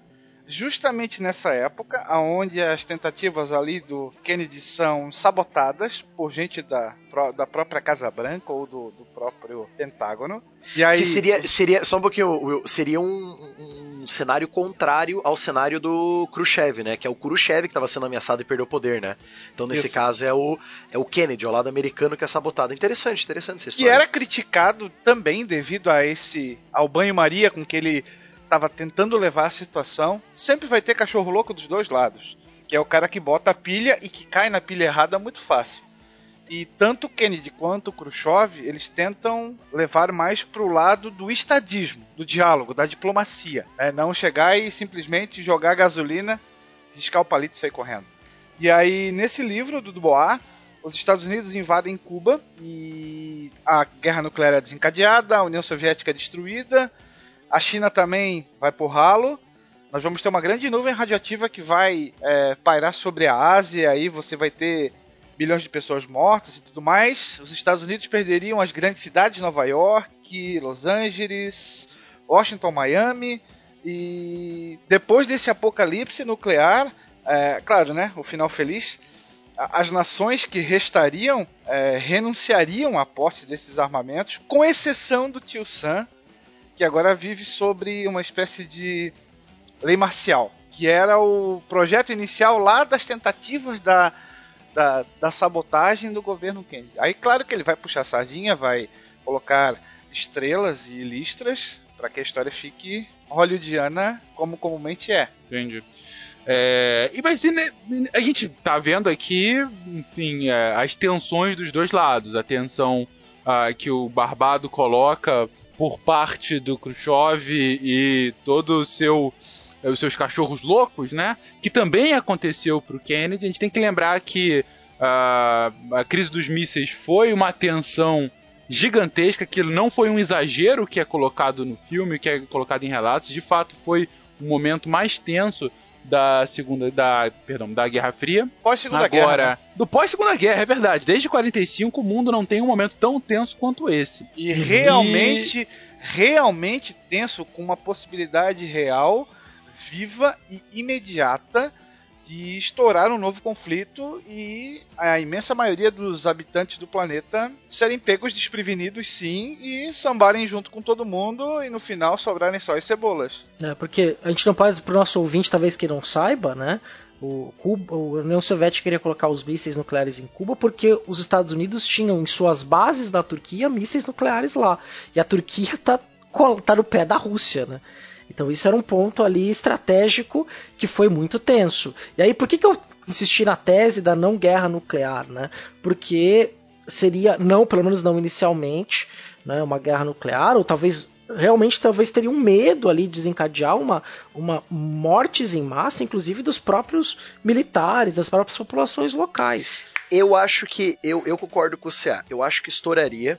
justamente 0.49 1.23
nessa 1.23 1.51
época, 1.51 2.05
onde 2.17 2.61
as 2.61 2.83
tentativas 2.83 3.53
ali 3.53 3.81
do 3.81 4.13
Kennedy 4.25 4.63
são 4.63 5.13
sabotadas 5.13 6.03
por 6.17 6.33
gente 6.33 6.63
da, 6.63 6.95
da 7.37 7.47
própria 7.47 7.83
Casa 7.83 8.11
Branca 8.11 8.51
ou 8.51 8.67
do, 8.67 8.91
do 8.93 9.05
próprio 9.05 9.69
Pentágono. 9.77 10.43
E 10.75 10.83
aí, 10.83 11.01
que 11.01 11.07
seria, 11.07 11.43
seria 11.47 11.85
só 11.85 11.99
um 11.99 12.01
pouquinho, 12.01 12.31
Will, 12.31 12.63
seria 12.67 12.99
um, 12.99 14.03
um, 14.03 14.07
cenário 14.07 14.49
contrário 14.49 15.21
ao 15.23 15.37
cenário 15.37 15.79
do 15.79 16.27
Khrushchev, 16.33 16.83
né? 16.83 16.97
Que 16.97 17.07
é 17.07 17.11
o 17.11 17.15
Khrushchev 17.15 17.63
que 17.63 17.69
estava 17.69 17.87
sendo 17.87 18.07
ameaçado 18.07 18.41
e 18.41 18.45
perdeu 18.45 18.65
o 18.65 18.69
poder, 18.69 19.03
né? 19.03 19.17
Então 19.55 19.67
nesse 19.67 19.87
Isso. 19.87 19.95
caso 19.95 20.25
é 20.25 20.33
o, 20.33 20.59
é 20.91 20.97
o 20.97 21.05
Kennedy, 21.05 21.47
o 21.47 21.51
lado 21.51 21.69
americano 21.69 22.17
que 22.17 22.25
é 22.25 22.27
sabotado. 22.27 22.73
Interessante, 22.73 23.23
interessante 23.23 23.61
essa 23.61 23.69
história. 23.69 23.91
E 23.91 23.95
era 23.95 24.07
criticado 24.07 24.91
também 25.05 25.45
devido 25.45 25.91
a 25.91 26.05
esse 26.07 26.59
ao 26.73 26.89
banho-maria 26.89 27.51
com 27.51 27.65
que 27.65 27.77
ele 27.77 28.05
estava 28.49 28.69
tentando 28.69 29.19
levar 29.19 29.47
a 29.47 29.51
situação, 29.51 30.23
sempre 30.35 30.67
vai 30.67 30.81
ter 30.81 30.95
cachorro 30.95 31.31
louco 31.31 31.53
dos 31.53 31.67
dois 31.67 31.91
lados. 31.91 32.37
Que 32.67 32.75
é 32.75 32.81
o 32.81 32.85
cara 32.85 33.09
que 33.09 33.21
bota 33.21 33.51
a 33.51 33.55
pilha 33.55 33.99
e 34.03 34.09
que 34.09 34.25
cai 34.27 34.51
na 34.51 34.61
pilha 34.61 34.85
errada 34.85 35.19
muito 35.19 35.41
fácil. 35.41 35.85
E 36.49 36.65
tanto 36.65 37.11
Kennedy 37.11 37.51
quanto 37.51 37.93
Khrushchev, 37.93 38.59
eles 38.59 38.89
tentam 38.89 39.59
levar 39.71 40.11
mais 40.13 40.43
para 40.43 40.63
o 40.63 40.73
lado 40.73 41.11
do 41.11 41.31
estadismo, 41.31 42.07
do 42.17 42.25
diálogo, 42.25 42.73
da 42.73 42.87
diplomacia. 42.87 43.67
Né? 43.77 43.93
Não 43.93 44.15
chegar 44.15 44.59
e 44.59 44.71
simplesmente 44.71 45.43
jogar 45.43 45.75
gasolina, 45.75 46.41
riscar 46.95 47.21
o 47.21 47.25
palito 47.25 47.55
e 47.55 47.59
sair 47.59 47.71
correndo. 47.71 48.07
E 48.59 48.71
aí, 48.71 49.13
nesse 49.13 49.43
livro 49.43 49.83
do 49.83 49.93
Dubois, 49.93 50.41
os 50.83 50.95
Estados 50.95 51.27
Unidos 51.27 51.55
invadem 51.55 51.99
Cuba 51.99 52.41
e 52.61 53.53
a 53.65 53.85
guerra 53.85 54.23
nuclear 54.23 54.55
é 54.55 54.61
desencadeada, 54.61 55.37
a 55.37 55.43
União 55.43 55.63
Soviética 55.63 56.11
é 56.11 56.15
destruída, 56.15 56.91
a 57.51 57.59
China 57.59 57.91
também 57.91 58.47
vai 58.61 58.73
por 58.73 58.89
ralo. 58.89 59.39
Nós 59.93 60.03
vamos 60.03 60.21
ter 60.21 60.29
uma 60.29 60.41
grande 60.41 60.69
nuvem 60.69 60.93
radioativa 60.93 61.49
que 61.49 61.63
vai 61.63 62.13
é, 62.21 62.55
pairar 62.57 62.93
sobre 62.93 63.27
a 63.27 63.35
Ásia. 63.35 63.91
Aí 63.91 64.09
você 64.09 64.37
vai 64.37 64.51
ter 64.51 64.93
bilhões 65.37 65.63
de 65.63 65.69
pessoas 65.69 66.05
mortas 66.05 66.57
e 66.57 66.63
tudo 66.63 66.83
mais. 66.83 67.39
Os 67.41 67.53
Estados 67.53 67.83
Unidos 67.83 68.07
perderiam 68.07 68.61
as 68.61 68.73
grandes 68.73 69.03
cidades, 69.03 69.41
Nova 69.41 69.65
York, 69.65 70.61
Los 70.61 70.85
Angeles, 70.85 71.89
Washington, 72.29 72.73
Miami, 72.73 73.41
e 73.85 74.79
depois 74.89 75.27
desse 75.27 75.49
apocalipse 75.49 76.25
nuclear, 76.25 76.93
é, 77.25 77.63
claro, 77.65 77.95
né, 77.95 78.13
o 78.17 78.23
final 78.23 78.49
feliz, 78.49 78.99
as 79.57 79.91
nações 79.91 80.45
que 80.45 80.61
restariam 80.61 81.47
é, 81.67 81.97
renunciariam 81.97 82.99
à 82.99 83.07
posse 83.07 83.47
desses 83.47 83.79
armamentos, 83.79 84.41
com 84.47 84.65
exceção 84.65 85.31
do 85.31 85.41
tio 85.41 85.65
Sam, 85.65 86.07
que 86.79 86.85
agora 86.85 87.13
vive 87.13 87.45
sobre 87.45 88.07
uma 88.07 88.21
espécie 88.21 88.65
de 88.65 89.13
lei 89.83 89.97
marcial, 89.97 90.53
que 90.71 90.87
era 90.87 91.19
o 91.19 91.61
projeto 91.69 92.13
inicial 92.13 92.57
lá 92.57 92.85
das 92.85 93.05
tentativas 93.05 93.81
da, 93.81 94.13
da, 94.73 95.05
da 95.21 95.31
sabotagem 95.33 96.13
do 96.13 96.23
governo 96.23 96.63
Kennedy. 96.63 96.93
Aí, 97.01 97.13
claro 97.13 97.45
que 97.45 97.53
ele 97.53 97.65
vai 97.65 97.75
puxar 97.75 98.05
sardinha, 98.05 98.55
vai 98.55 98.89
colocar 99.25 99.75
estrelas 100.13 100.89
e 100.89 101.03
listras 101.03 101.81
para 101.97 102.09
que 102.09 102.21
a 102.21 102.23
história 102.23 102.53
fique 102.53 103.09
hollywoodiana 103.29 104.23
como 104.37 104.57
comumente 104.57 105.11
é. 105.11 105.29
Entendi. 105.49 105.83
É, 106.47 107.11
e 107.13 107.21
mas 107.21 107.43
a 108.15 108.21
gente 108.21 108.49
tá 108.49 108.79
vendo 108.79 109.09
aqui, 109.09 109.57
enfim, 109.85 110.49
é, 110.49 110.77
as 110.77 110.95
tensões 110.95 111.57
dos 111.57 111.73
dois 111.73 111.91
lados. 111.91 112.37
A 112.37 112.45
tensão 112.45 113.07
uh, 113.49 113.75
que 113.75 113.91
o 113.91 114.09
Barbado 114.09 114.71
coloca 114.71 115.49
por 115.79 115.97
parte 116.01 116.59
do 116.59 116.77
Khrushchev 116.77 117.51
e 117.51 118.35
todo 118.45 118.81
o 118.81 118.85
seu 118.85 119.33
os 119.81 120.01
seus 120.01 120.17
cachorros 120.17 120.61
loucos, 120.61 121.13
né? 121.13 121.37
Que 121.63 121.71
também 121.71 122.13
aconteceu 122.13 122.83
pro 122.83 122.99
Kennedy. 122.99 123.45
A 123.45 123.47
gente 123.47 123.61
tem 123.61 123.71
que 123.71 123.79
lembrar 123.79 124.21
que 124.21 124.65
uh, 124.99 125.95
a 125.95 126.05
crise 126.05 126.33
dos 126.33 126.49
mísseis 126.49 126.91
foi 126.91 127.33
uma 127.33 127.53
tensão 127.53 128.29
gigantesca, 128.69 129.47
que 129.47 129.63
não 129.63 129.89
foi 129.89 130.11
um 130.11 130.19
exagero 130.19 130.85
que 130.85 130.99
é 130.99 131.05
colocado 131.05 131.65
no 131.65 131.79
filme, 131.89 132.19
que 132.19 132.29
é 132.29 132.41
colocado 132.41 132.83
em 132.83 132.89
relatos. 132.89 133.31
De 133.31 133.41
fato, 133.41 133.77
foi 133.85 134.09
o 134.41 134.45
momento 134.45 134.89
mais 134.89 135.17
tenso 135.17 135.71
da 136.09 136.47
segunda 136.47 136.91
da 136.91 137.31
perdão 137.47 137.73
da 137.73 137.87
Guerra 137.87 138.13
Fria. 138.13 138.49
Pós 138.63 138.81
segunda 138.81 139.07
guerra 139.07 139.37
né? 139.37 139.59
do 139.77 139.87
pós 139.87 140.11
segunda 140.11 140.35
guerra 140.35 140.63
é 140.63 140.67
verdade. 140.67 141.07
Desde 141.07 141.29
45 141.29 142.01
o 142.01 142.05
mundo 142.05 142.33
não 142.33 142.45
tem 142.45 142.61
um 142.61 142.67
momento 142.67 142.97
tão 142.99 143.21
tenso 143.21 143.57
quanto 143.57 143.89
esse. 143.89 144.27
E 144.37 144.53
realmente 144.53 145.61
e... 145.61 145.69
realmente 146.01 146.97
tenso 147.09 147.45
com 147.45 147.63
uma 147.63 147.77
possibilidade 147.77 148.65
real 148.65 149.29
viva 149.91 150.37
e 150.51 150.61
imediata 150.73 151.73
de 152.29 152.59
estourar 152.59 153.11
um 153.11 153.17
novo 153.17 153.41
conflito 153.41 154.23
e 154.29 154.83
a 154.99 155.19
imensa 155.19 155.55
maioria 155.55 155.91
dos 155.91 156.27
habitantes 156.27 156.77
do 156.77 156.87
planeta 156.87 157.51
serem 157.71 157.99
pegos 157.99 158.35
desprevenidos 158.35 159.09
sim 159.09 159.57
e 159.63 159.93
sambarem 159.95 160.47
junto 160.47 160.71
com 160.71 160.83
todo 160.83 161.07
mundo 161.07 161.63
e 161.63 161.71
no 161.71 161.81
final 161.81 162.19
sobrarem 162.19 162.61
só 162.61 162.77
as 162.77 162.85
cebolas. 162.85 163.33
É, 163.63 163.75
porque 163.75 164.15
a 164.23 164.29
gente 164.29 164.47
não 164.47 164.53
pode, 164.53 164.83
pro 164.83 164.95
nosso 164.95 165.19
ouvinte 165.19 165.51
talvez 165.51 165.75
que 165.75 165.89
não 165.89 166.05
saiba, 166.05 166.55
né? 166.55 166.83
O, 167.21 167.53
Cuba, 167.59 167.95
a 167.95 167.97
União 167.97 168.43
Soviética 168.43 168.85
queria 168.85 168.99
colocar 168.99 169.29
os 169.29 169.43
mísseis 169.43 169.77
nucleares 169.77 170.21
em 170.21 170.27
Cuba 170.27 170.55
porque 170.55 171.01
os 171.07 171.21
Estados 171.21 171.51
Unidos 171.51 171.87
tinham 171.87 172.21
em 172.21 172.27
suas 172.27 172.63
bases 172.63 173.11
da 173.11 173.23
Turquia 173.23 173.71
mísseis 173.71 174.05
nucleares 174.05 174.55
lá. 174.55 174.79
E 175.17 175.19
a 175.19 175.25
Turquia 175.25 175.79
tá, 175.83 175.99
tá 176.65 176.77
no 176.77 176.85
pé 176.85 177.07
da 177.07 177.17
Rússia, 177.17 177.65
né? 177.65 177.81
Então 178.31 178.51
isso 178.51 178.67
era 178.67 178.77
um 178.77 178.83
ponto 178.83 179.23
ali 179.23 179.51
estratégico 179.51 180.47
que 180.77 180.87
foi 180.87 181.09
muito 181.09 181.39
tenso. 181.39 181.95
E 182.17 182.23
aí 182.23 182.35
por 182.35 182.47
que, 182.47 182.59
que 182.59 182.67
eu 182.67 182.77
insisti 183.07 183.45
na 183.45 183.57
tese 183.57 184.01
da 184.01 184.15
não 184.15 184.37
guerra 184.37 184.69
nuclear, 184.69 185.27
né? 185.29 185.51
Porque 185.83 186.53
seria 186.87 187.37
não, 187.39 187.67
pelo 187.67 187.85
menos 187.85 188.03
não 188.03 188.19
inicialmente, 188.19 189.09
né, 189.45 189.63
uma 189.63 189.79
guerra 189.79 190.05
nuclear 190.05 190.57
ou 190.57 190.65
talvez 190.65 191.09
realmente 191.37 191.79
talvez 191.81 192.11
teria 192.11 192.31
um 192.31 192.39
medo 192.39 192.89
ali 192.89 193.03
de 193.03 193.09
desencadear 193.09 193.77
uma, 193.77 194.03
uma 194.35 194.63
mortes 194.71 195.55
em 195.55 195.63
massa, 195.63 196.03
inclusive 196.03 196.43
dos 196.43 196.59
próprios 196.59 197.19
militares, 197.45 198.15
das 198.15 198.29
próprias 198.29 198.57
populações 198.57 199.13
locais. 199.13 199.83
Eu 200.11 200.35
acho 200.35 200.67
que 200.67 200.99
eu, 201.03 201.23
eu 201.27 201.37
concordo 201.37 201.77
com 201.77 201.89
o 201.89 201.93
CA. 201.93 202.25
Eu 202.31 202.43
acho 202.43 202.63
que 202.63 202.71
estouraria 202.71 203.39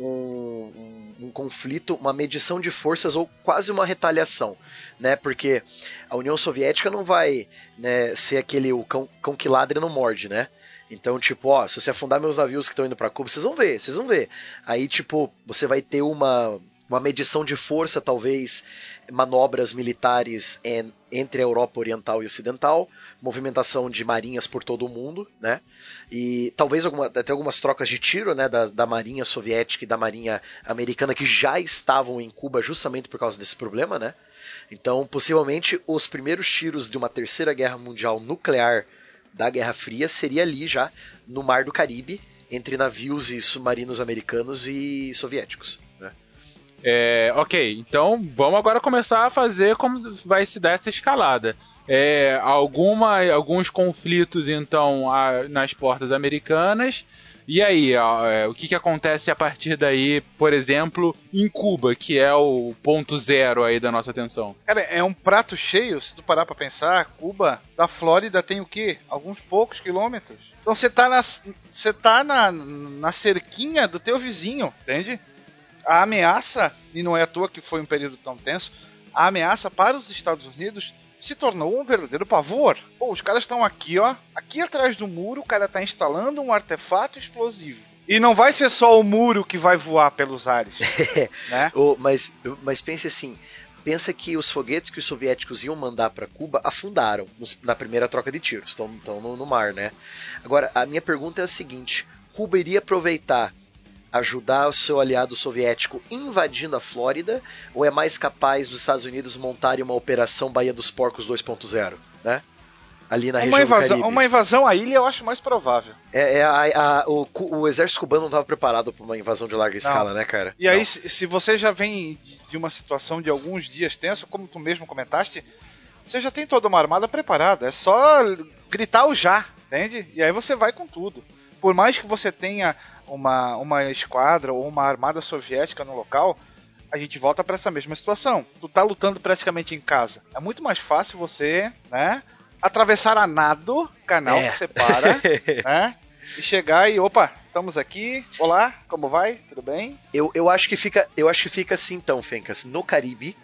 um, 0.00 1.14
um, 1.20 1.26
um, 1.26 1.30
conflito, 1.30 1.94
uma 1.94 2.12
medição 2.12 2.58
de 2.58 2.70
forças 2.70 3.14
ou 3.14 3.28
quase 3.42 3.70
uma 3.70 3.84
retaliação, 3.84 4.56
né? 4.98 5.14
Porque 5.14 5.62
a 6.08 6.16
União 6.16 6.36
Soviética 6.36 6.90
não 6.90 7.04
vai 7.04 7.46
né, 7.76 8.16
ser 8.16 8.38
aquele 8.38 8.72
o 8.72 8.82
cão, 8.84 9.08
cão 9.22 9.36
que 9.36 9.48
ladra 9.48 9.78
e 9.78 9.80
não 9.80 9.90
morde, 9.90 10.28
né? 10.28 10.48
Então, 10.90 11.20
tipo, 11.20 11.48
ó, 11.50 11.68
se 11.68 11.80
você 11.80 11.90
afundar 11.90 12.20
meus 12.20 12.36
navios 12.36 12.66
que 12.68 12.72
estão 12.72 12.84
indo 12.84 12.96
para 12.96 13.10
Cuba, 13.10 13.28
vocês 13.28 13.44
vão 13.44 13.54
ver, 13.54 13.78
vocês 13.78 13.96
vão 13.96 14.08
ver. 14.08 14.28
Aí, 14.66 14.88
tipo, 14.88 15.32
você 15.46 15.66
vai 15.66 15.80
ter 15.80 16.02
uma 16.02 16.60
uma 16.90 16.98
medição 16.98 17.44
de 17.44 17.54
força, 17.54 18.00
talvez 18.00 18.64
manobras 19.12 19.72
militares 19.72 20.58
en, 20.64 20.92
entre 21.10 21.40
a 21.40 21.44
Europa 21.44 21.78
Oriental 21.78 22.20
e 22.20 22.26
Ocidental, 22.26 22.88
movimentação 23.22 23.88
de 23.88 24.04
marinhas 24.04 24.48
por 24.48 24.64
todo 24.64 24.84
o 24.84 24.88
mundo, 24.88 25.30
né? 25.40 25.60
E 26.10 26.52
talvez 26.56 26.84
alguma, 26.84 27.06
até 27.06 27.30
algumas 27.30 27.60
trocas 27.60 27.88
de 27.88 28.00
tiro, 28.00 28.34
né, 28.34 28.48
da, 28.48 28.66
da 28.66 28.86
marinha 28.86 29.24
soviética 29.24 29.84
e 29.84 29.86
da 29.86 29.96
marinha 29.96 30.42
americana 30.64 31.14
que 31.14 31.24
já 31.24 31.60
estavam 31.60 32.20
em 32.20 32.28
Cuba 32.28 32.60
justamente 32.60 33.08
por 33.08 33.20
causa 33.20 33.38
desse 33.38 33.54
problema, 33.54 33.96
né? 33.96 34.12
Então, 34.68 35.06
possivelmente, 35.06 35.80
os 35.86 36.08
primeiros 36.08 36.50
tiros 36.50 36.90
de 36.90 36.98
uma 36.98 37.08
terceira 37.08 37.54
guerra 37.54 37.78
mundial 37.78 38.18
nuclear 38.18 38.84
da 39.32 39.48
Guerra 39.48 39.72
Fria 39.72 40.08
seria 40.08 40.42
ali 40.42 40.66
já 40.66 40.90
no 41.24 41.44
Mar 41.44 41.62
do 41.62 41.72
Caribe, 41.72 42.20
entre 42.50 42.76
navios 42.76 43.30
e 43.30 43.40
submarinos 43.40 44.00
americanos 44.00 44.66
e 44.66 45.14
soviéticos. 45.14 45.78
É, 46.82 47.32
ok, 47.36 47.78
então 47.78 48.26
vamos 48.34 48.58
agora 48.58 48.80
começar 48.80 49.26
a 49.26 49.30
fazer 49.30 49.76
como 49.76 49.98
vai 50.24 50.46
se 50.46 50.58
dar 50.58 50.72
essa 50.72 50.88
escalada. 50.88 51.56
É, 51.86 52.38
alguma, 52.42 53.22
alguns 53.30 53.68
conflitos, 53.68 54.48
então, 54.48 55.12
a, 55.12 55.48
nas 55.48 55.74
portas 55.74 56.12
americanas. 56.12 57.04
E 57.52 57.60
aí, 57.60 57.96
ó, 57.96 58.24
é, 58.26 58.46
o 58.46 58.54
que, 58.54 58.68
que 58.68 58.76
acontece 58.76 59.28
a 59.28 59.34
partir 59.34 59.76
daí, 59.76 60.20
por 60.38 60.52
exemplo, 60.52 61.16
em 61.34 61.48
Cuba, 61.48 61.96
que 61.96 62.16
é 62.16 62.32
o 62.32 62.72
ponto 62.80 63.18
zero 63.18 63.64
aí 63.64 63.80
da 63.80 63.90
nossa 63.90 64.12
atenção? 64.12 64.54
Cara, 64.64 64.82
é 64.82 65.02
um 65.02 65.12
prato 65.12 65.56
cheio, 65.56 66.00
se 66.00 66.14
tu 66.14 66.22
parar 66.22 66.46
pra 66.46 66.54
pensar, 66.54 67.06
Cuba, 67.18 67.60
da 67.76 67.88
Flórida 67.88 68.40
tem 68.40 68.60
o 68.60 68.66
quê? 68.66 68.98
Alguns 69.08 69.40
poucos 69.40 69.80
quilômetros. 69.80 70.38
Então 70.60 70.76
você 70.76 70.88
tá 70.88 71.08
na, 71.08 71.22
você 71.22 71.92
tá 71.92 72.22
na, 72.22 72.52
na 72.52 73.10
cerquinha 73.10 73.88
do 73.88 73.98
teu 73.98 74.16
vizinho, 74.16 74.72
entende? 74.82 75.20
A 75.86 76.02
ameaça, 76.02 76.74
e 76.94 77.02
não 77.02 77.16
é 77.16 77.22
à 77.22 77.26
toa 77.26 77.48
que 77.48 77.60
foi 77.60 77.80
um 77.80 77.86
período 77.86 78.16
tão 78.16 78.36
tenso, 78.36 78.72
a 79.14 79.26
ameaça 79.26 79.70
para 79.70 79.96
os 79.96 80.10
Estados 80.10 80.46
Unidos 80.46 80.94
se 81.20 81.34
tornou 81.34 81.78
um 81.78 81.84
verdadeiro 81.84 82.24
pavor. 82.24 82.78
Pô, 82.98 83.12
os 83.12 83.20
caras 83.20 83.42
estão 83.42 83.64
aqui, 83.64 83.98
ó, 83.98 84.14
aqui 84.34 84.60
atrás 84.60 84.96
do 84.96 85.06
muro, 85.06 85.42
o 85.42 85.46
cara 85.46 85.66
está 85.66 85.82
instalando 85.82 86.40
um 86.40 86.52
artefato 86.52 87.18
explosivo. 87.18 87.80
E 88.08 88.18
não 88.18 88.34
vai 88.34 88.52
ser 88.52 88.70
só 88.70 88.98
o 88.98 89.04
muro 89.04 89.44
que 89.44 89.58
vai 89.58 89.76
voar 89.76 90.10
pelos 90.10 90.48
ares. 90.48 90.74
né? 91.48 91.70
oh, 91.74 91.96
mas, 91.98 92.32
mas 92.62 92.80
pense 92.80 93.06
assim, 93.06 93.38
pensa 93.84 94.12
que 94.12 94.36
os 94.36 94.50
foguetes 94.50 94.90
que 94.90 94.98
os 94.98 95.04
soviéticos 95.04 95.62
iam 95.62 95.76
mandar 95.76 96.10
para 96.10 96.26
Cuba 96.26 96.60
afundaram 96.64 97.26
na 97.62 97.74
primeira 97.74 98.08
troca 98.08 98.32
de 98.32 98.40
tiros, 98.40 98.70
estão, 98.70 98.92
estão 98.94 99.20
no, 99.20 99.36
no 99.36 99.46
mar, 99.46 99.72
né? 99.72 99.92
Agora, 100.44 100.70
a 100.74 100.84
minha 100.86 101.02
pergunta 101.02 101.40
é 101.40 101.44
a 101.44 101.48
seguinte: 101.48 102.06
Cuba 102.32 102.58
iria 102.58 102.78
aproveitar 102.78 103.54
ajudar 104.12 104.68
o 104.68 104.72
seu 104.72 105.00
aliado 105.00 105.36
soviético 105.36 106.02
invadindo 106.10 106.76
a 106.76 106.80
Flórida 106.80 107.42
ou 107.74 107.84
é 107.84 107.90
mais 107.90 108.18
capaz 108.18 108.68
dos 108.68 108.80
Estados 108.80 109.04
Unidos 109.04 109.36
montarem 109.36 109.84
uma 109.84 109.94
operação 109.94 110.50
Baía 110.50 110.72
dos 110.72 110.90
Porcos 110.90 111.26
2.0, 111.26 111.94
né? 112.24 112.42
Ali 113.08 113.32
na 113.32 113.38
uma 113.40 113.58
região 113.58 113.62
invasão, 113.62 113.82
do 113.82 113.88
Caribe. 113.88 114.08
Uma 114.08 114.24
invasão 114.24 114.66
à 114.66 114.74
ilha 114.74 114.94
eu 114.94 115.04
acho 115.04 115.24
mais 115.24 115.40
provável. 115.40 115.94
É, 116.12 116.38
é 116.38 116.44
a, 116.44 117.00
a, 117.00 117.04
o, 117.08 117.28
o, 117.34 117.66
exército 117.66 117.98
cubano 117.98 118.20
não 118.20 118.28
estava 118.28 118.44
preparado 118.44 118.92
para 118.92 119.04
uma 119.04 119.18
invasão 119.18 119.48
de 119.48 119.54
larga 119.56 119.72
não. 119.72 119.78
escala, 119.78 120.14
né, 120.14 120.24
cara? 120.24 120.54
E 120.56 120.66
não. 120.66 120.72
aí, 120.72 120.86
se, 120.86 121.08
se 121.08 121.26
você 121.26 121.58
já 121.58 121.72
vem 121.72 122.20
de 122.48 122.56
uma 122.56 122.70
situação 122.70 123.20
de 123.20 123.28
alguns 123.28 123.68
dias 123.68 123.96
tenso, 123.96 124.28
como 124.28 124.46
tu 124.46 124.60
mesmo 124.60 124.86
comentaste, 124.86 125.44
você 126.06 126.20
já 126.20 126.30
tem 126.30 126.46
toda 126.46 126.68
uma 126.68 126.78
armada 126.78 127.08
preparada. 127.08 127.66
É 127.66 127.72
só 127.72 128.22
gritar 128.70 129.06
o 129.06 129.14
já, 129.14 129.44
entende? 129.66 130.06
E 130.14 130.22
aí 130.22 130.30
você 130.30 130.54
vai 130.54 130.72
com 130.72 130.86
tudo. 130.86 131.24
Por 131.60 131.74
mais 131.74 131.98
que 131.98 132.06
você 132.06 132.32
tenha 132.32 132.74
uma, 133.06 133.56
uma 133.56 133.84
esquadra 133.90 134.52
ou 134.52 134.66
uma 134.66 134.84
armada 134.84 135.20
soviética 135.20 135.84
no 135.84 135.94
local, 135.94 136.38
a 136.90 136.98
gente 136.98 137.18
volta 137.18 137.44
para 137.44 137.54
essa 137.54 137.70
mesma 137.70 137.94
situação. 137.94 138.44
Tu 138.60 138.68
tá 138.68 138.82
lutando 138.82 139.20
praticamente 139.20 139.74
em 139.74 139.80
casa. 139.80 140.22
É 140.34 140.40
muito 140.40 140.62
mais 140.62 140.78
fácil 140.78 141.18
você, 141.18 141.72
né, 141.90 142.22
atravessar 142.60 143.16
a 143.16 143.26
nado, 143.26 143.90
canal 144.06 144.38
é. 144.38 144.48
que 144.48 144.56
separa, 144.56 145.20
né, 145.64 145.96
e 146.36 146.42
chegar 146.42 146.90
e 146.90 146.98
opa, 146.98 147.32
estamos 147.46 147.76
aqui. 147.76 148.24
Olá, 148.38 148.74
como 148.88 149.08
vai? 149.08 149.36
Tudo 149.48 149.62
bem? 149.62 149.98
Eu, 150.12 150.30
eu 150.34 150.48
acho 150.48 150.68
que 150.68 150.76
fica, 150.76 151.08
eu 151.16 151.28
acho 151.28 151.42
que 151.44 151.48
fica 151.48 151.74
assim 151.74 151.94
então, 151.96 152.22
Fencas. 152.22 152.64
No 152.64 152.82
Caribe, 152.82 153.36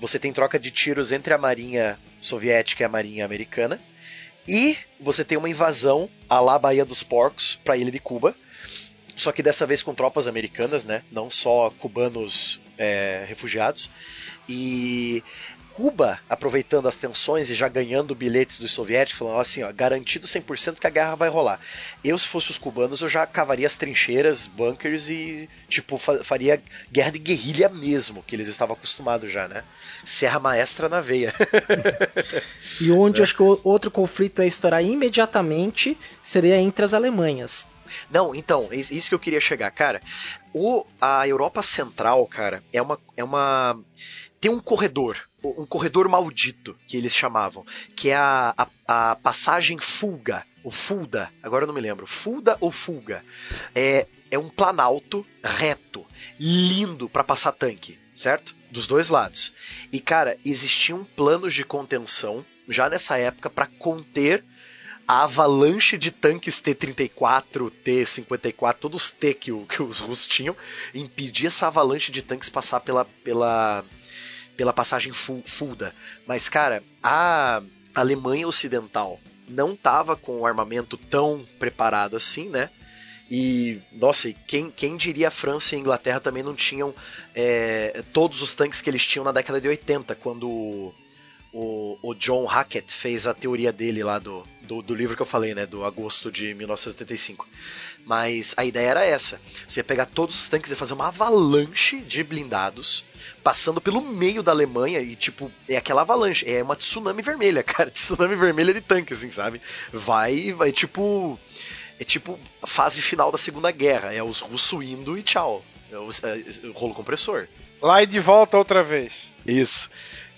você 0.00 0.18
tem 0.18 0.32
troca 0.32 0.58
de 0.58 0.70
tiros 0.70 1.12
entre 1.12 1.34
a 1.34 1.38
marinha 1.38 1.98
soviética 2.20 2.82
e 2.82 2.86
a 2.86 2.88
marinha 2.88 3.24
americana. 3.24 3.80
E 4.46 4.76
você 5.00 5.24
tem 5.24 5.38
uma 5.38 5.48
invasão 5.48 6.08
à 6.28 6.40
lá 6.40 6.58
Baía 6.58 6.84
dos 6.84 7.02
Porcos 7.02 7.58
para 7.64 7.74
a 7.74 7.76
ilha 7.76 7.90
de 7.90 7.98
Cuba 7.98 8.34
só 9.16 9.30
que 9.30 9.42
dessa 9.42 9.66
vez 9.66 9.82
com 9.82 9.94
tropas 9.94 10.26
americanas, 10.26 10.84
né? 10.84 11.02
Não 11.10 11.28
só 11.28 11.70
cubanos 11.78 12.60
é, 12.78 13.24
refugiados. 13.28 13.90
E 14.48 15.22
Cuba, 15.74 16.20
aproveitando 16.28 16.86
as 16.86 16.94
tensões 16.94 17.50
e 17.50 17.54
já 17.54 17.68
ganhando 17.68 18.14
bilhetes 18.14 18.58
dos 18.58 18.72
soviéticos, 18.72 19.18
falando 19.18 19.40
assim, 19.40 19.62
ó, 19.62 19.72
garantido 19.72 20.26
100% 20.26 20.78
que 20.78 20.86
a 20.86 20.90
guerra 20.90 21.14
vai 21.14 21.28
rolar. 21.28 21.60
Eu, 22.04 22.16
se 22.16 22.26
fosse 22.26 22.50
os 22.50 22.58
cubanos, 22.58 23.00
eu 23.00 23.08
já 23.08 23.26
cavaria 23.26 23.66
as 23.66 23.76
trincheiras, 23.76 24.46
bunkers 24.46 25.08
e, 25.08 25.48
tipo, 25.68 25.98
faria 25.98 26.62
guerra 26.90 27.12
de 27.12 27.18
guerrilha 27.18 27.68
mesmo, 27.68 28.22
que 28.22 28.36
eles 28.36 28.48
estavam 28.48 28.74
acostumados 28.74 29.32
já, 29.32 29.48
né? 29.48 29.64
Serra 30.04 30.38
maestra 30.38 30.88
na 30.88 31.00
veia. 31.00 31.32
e 32.80 32.90
onde 32.92 33.20
é. 33.20 33.24
acho 33.24 33.36
que 33.36 33.42
outro 33.42 33.90
conflito 33.90 34.42
ia 34.42 34.48
estourar 34.48 34.84
imediatamente 34.84 35.96
seria 36.22 36.56
entre 36.58 36.84
as 36.84 36.94
Alemanhas. 36.94 37.68
Não, 38.10 38.34
então, 38.34 38.68
isso 38.72 39.08
que 39.08 39.14
eu 39.14 39.18
queria 39.18 39.40
chegar, 39.40 39.70
cara. 39.70 40.00
O, 40.52 40.86
a 41.00 41.26
Europa 41.26 41.62
Central, 41.62 42.26
cara, 42.26 42.62
é 42.72 42.80
uma, 42.80 42.98
é 43.16 43.24
uma 43.24 43.78
tem 44.40 44.50
um 44.50 44.60
corredor, 44.60 45.16
um 45.42 45.66
corredor 45.66 46.08
maldito, 46.08 46.76
que 46.86 46.96
eles 46.96 47.14
chamavam, 47.14 47.64
que 47.96 48.10
é 48.10 48.16
a, 48.16 48.54
a, 48.86 49.10
a 49.10 49.16
passagem 49.16 49.78
Fulga, 49.78 50.44
o 50.64 50.70
Fulda, 50.70 51.30
agora 51.42 51.64
eu 51.64 51.66
não 51.66 51.74
me 51.74 51.80
lembro, 51.80 52.06
Fulda 52.06 52.56
ou 52.60 52.70
Fulga. 52.70 53.24
É, 53.74 54.06
é 54.30 54.38
um 54.38 54.48
planalto 54.48 55.26
reto, 55.42 56.06
lindo 56.38 57.08
para 57.08 57.24
passar 57.24 57.52
tanque, 57.52 57.98
certo? 58.14 58.54
Dos 58.70 58.86
dois 58.86 59.08
lados. 59.08 59.52
E 59.92 60.00
cara, 60.00 60.38
existiam 60.44 61.04
planos 61.04 61.52
de 61.52 61.64
contenção 61.64 62.44
já 62.68 62.88
nessa 62.88 63.18
época 63.18 63.50
para 63.50 63.66
conter 63.66 64.44
a 65.06 65.24
avalanche 65.24 65.98
de 65.98 66.10
tanques 66.10 66.60
T-34, 66.60 67.70
T-54, 67.70 68.76
todos 68.78 69.04
os 69.04 69.10
T 69.10 69.34
que, 69.34 69.50
o, 69.50 69.66
que 69.66 69.82
os 69.82 69.98
russos 69.98 70.26
tinham, 70.26 70.56
impedir 70.94 71.48
essa 71.48 71.66
avalanche 71.66 72.12
de 72.12 72.22
tanques 72.22 72.48
passar 72.48 72.80
pela, 72.80 73.04
pela, 73.04 73.84
pela 74.62 74.72
passagem 74.72 75.12
Fulda. 75.12 75.92
Mas, 76.24 76.48
cara, 76.48 76.84
a 77.02 77.60
Alemanha 77.92 78.46
Ocidental 78.46 79.18
não 79.48 79.72
estava 79.72 80.14
com 80.14 80.38
o 80.38 80.46
armamento 80.46 80.96
tão 80.96 81.44
preparado 81.58 82.14
assim, 82.14 82.48
né? 82.48 82.70
E, 83.28 83.82
nossa, 83.90 84.32
quem, 84.46 84.70
quem 84.70 84.96
diria 84.96 85.26
a 85.26 85.32
França 85.32 85.74
e 85.74 85.78
a 85.78 85.80
Inglaterra 85.80 86.20
também 86.20 86.44
não 86.44 86.54
tinham 86.54 86.94
é, 87.34 88.04
todos 88.12 88.40
os 88.40 88.54
tanques 88.54 88.80
que 88.80 88.88
eles 88.88 89.04
tinham 89.04 89.24
na 89.24 89.32
década 89.32 89.60
de 89.60 89.66
80, 89.66 90.14
quando 90.14 90.94
o, 91.52 91.98
o 92.02 92.14
John 92.14 92.46
Hackett 92.46 92.94
fez 92.94 93.26
a 93.26 93.34
teoria 93.34 93.70
dele 93.70 94.02
lá 94.02 94.18
do, 94.18 94.42
do, 94.62 94.80
do, 94.80 94.94
livro 94.94 95.14
que 95.14 95.20
eu 95.20 95.26
falei, 95.26 95.54
né? 95.54 95.66
Do 95.66 95.84
agosto 95.84 96.32
de 96.32 96.54
1985. 96.54 97.46
Mas 98.06 98.54
a 98.56 98.64
ideia 98.64 98.88
era 98.88 99.04
essa: 99.04 99.38
você 99.68 99.80
ia 99.80 99.84
pegar 99.84 100.06
todos 100.06 100.34
os 100.34 100.48
tanques 100.48 100.70
e 100.70 100.76
fazer 100.76 100.94
uma 100.94 101.08
avalanche 101.08 102.00
de 102.00 102.24
blindados, 102.24 103.04
passando 103.42 103.80
pelo 103.80 104.00
meio 104.00 104.42
da 104.42 104.50
Alemanha 104.50 105.00
e, 105.00 105.14
tipo, 105.14 105.52
é 105.68 105.76
aquela 105.76 106.00
avalanche, 106.00 106.50
é 106.50 106.62
uma 106.62 106.76
tsunami 106.76 107.20
vermelha, 107.20 107.62
cara. 107.64 107.90
Tsunami 107.90 108.34
vermelha 108.34 108.72
de 108.72 108.80
tanque, 108.80 109.12
assim, 109.12 109.30
sabe? 109.30 109.60
Vai, 109.92 110.52
vai 110.52 110.72
tipo. 110.72 111.38
É 112.00 112.04
tipo 112.04 112.40
fase 112.66 113.00
final 113.00 113.30
da 113.30 113.38
Segunda 113.38 113.70
Guerra. 113.70 114.12
É 114.12 114.22
os 114.22 114.40
russos 114.40 114.82
indo 114.82 115.16
e 115.18 115.22
tchau. 115.22 115.62
É 115.90 115.98
o, 115.98 116.08
é, 116.08 116.68
o 116.68 116.72
rolo 116.72 116.94
compressor. 116.94 117.46
Lá 117.80 118.02
e 118.02 118.06
de 118.06 118.18
volta 118.18 118.56
outra 118.56 118.82
vez. 118.82 119.12
Isso. 119.46 119.90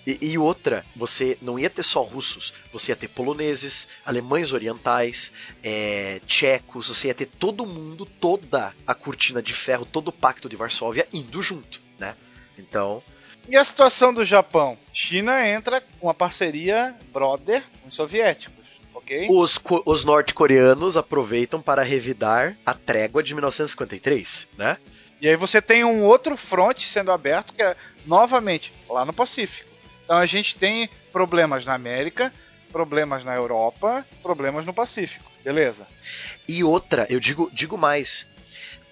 E, 0.05 0.17
e, 0.21 0.37
outra, 0.37 0.85
você 0.95 1.37
não 1.41 1.57
ia 1.57 1.69
ter 1.69 1.81
só 1.81 2.01
russos, 2.03 2.53
você 2.71 2.91
ia 2.91 2.95
ter 2.95 3.07
poloneses, 3.07 3.87
alemães 4.05 4.51
orientais, 4.51 5.31
é, 5.63 6.21
tchecos, 6.27 6.89
você 6.89 7.07
ia 7.07 7.15
ter 7.15 7.25
todo 7.25 7.65
mundo, 7.65 8.05
toda 8.05 8.73
a 8.85 8.93
cortina 8.93 9.41
de 9.41 9.53
ferro, 9.53 9.85
todo 9.85 10.09
o 10.09 10.13
pacto 10.13 10.47
de 10.47 10.55
Varsóvia 10.55 11.07
indo 11.11 11.41
junto, 11.41 11.81
né? 11.97 12.15
Então. 12.57 13.01
E 13.49 13.57
a 13.57 13.65
situação 13.65 14.13
do 14.13 14.23
Japão? 14.23 14.77
China 14.93 15.47
entra 15.47 15.81
com 15.81 16.07
uma 16.07 16.13
parceria 16.13 16.95
brother 17.11 17.63
com 17.81 17.89
os 17.89 17.95
soviéticos. 17.95 18.65
Okay. 18.93 19.27
Os, 19.29 19.59
os 19.85 20.05
norte-coreanos 20.05 20.95
aproveitam 20.95 21.61
para 21.61 21.83
revidar 21.83 22.57
a 22.65 22.73
trégua 22.73 23.21
de 23.21 23.33
1953, 23.33 24.47
né? 24.57 24.77
E 25.21 25.27
aí 25.27 25.35
você 25.35 25.61
tem 25.61 25.83
um 25.83 26.03
outro 26.03 26.35
fronte 26.37 26.87
sendo 26.87 27.11
aberto 27.11 27.53
que 27.53 27.61
é 27.61 27.75
novamente 28.05 28.73
lá 28.89 29.05
no 29.05 29.13
Pacífico. 29.13 29.74
Então 30.05 30.17
a 30.17 30.25
gente 30.25 30.55
tem 30.55 30.89
problemas 31.11 31.65
na 31.65 31.73
América, 31.73 32.31
problemas 32.71 33.25
na 33.25 33.35
Europa, 33.35 34.05
problemas 34.21 34.65
no 34.65 34.73
Pacífico, 34.73 35.29
beleza? 35.43 35.87
E 36.47 36.63
outra, 36.63 37.05
eu 37.09 37.19
digo, 37.19 37.49
digo 37.51 37.77
mais, 37.77 38.27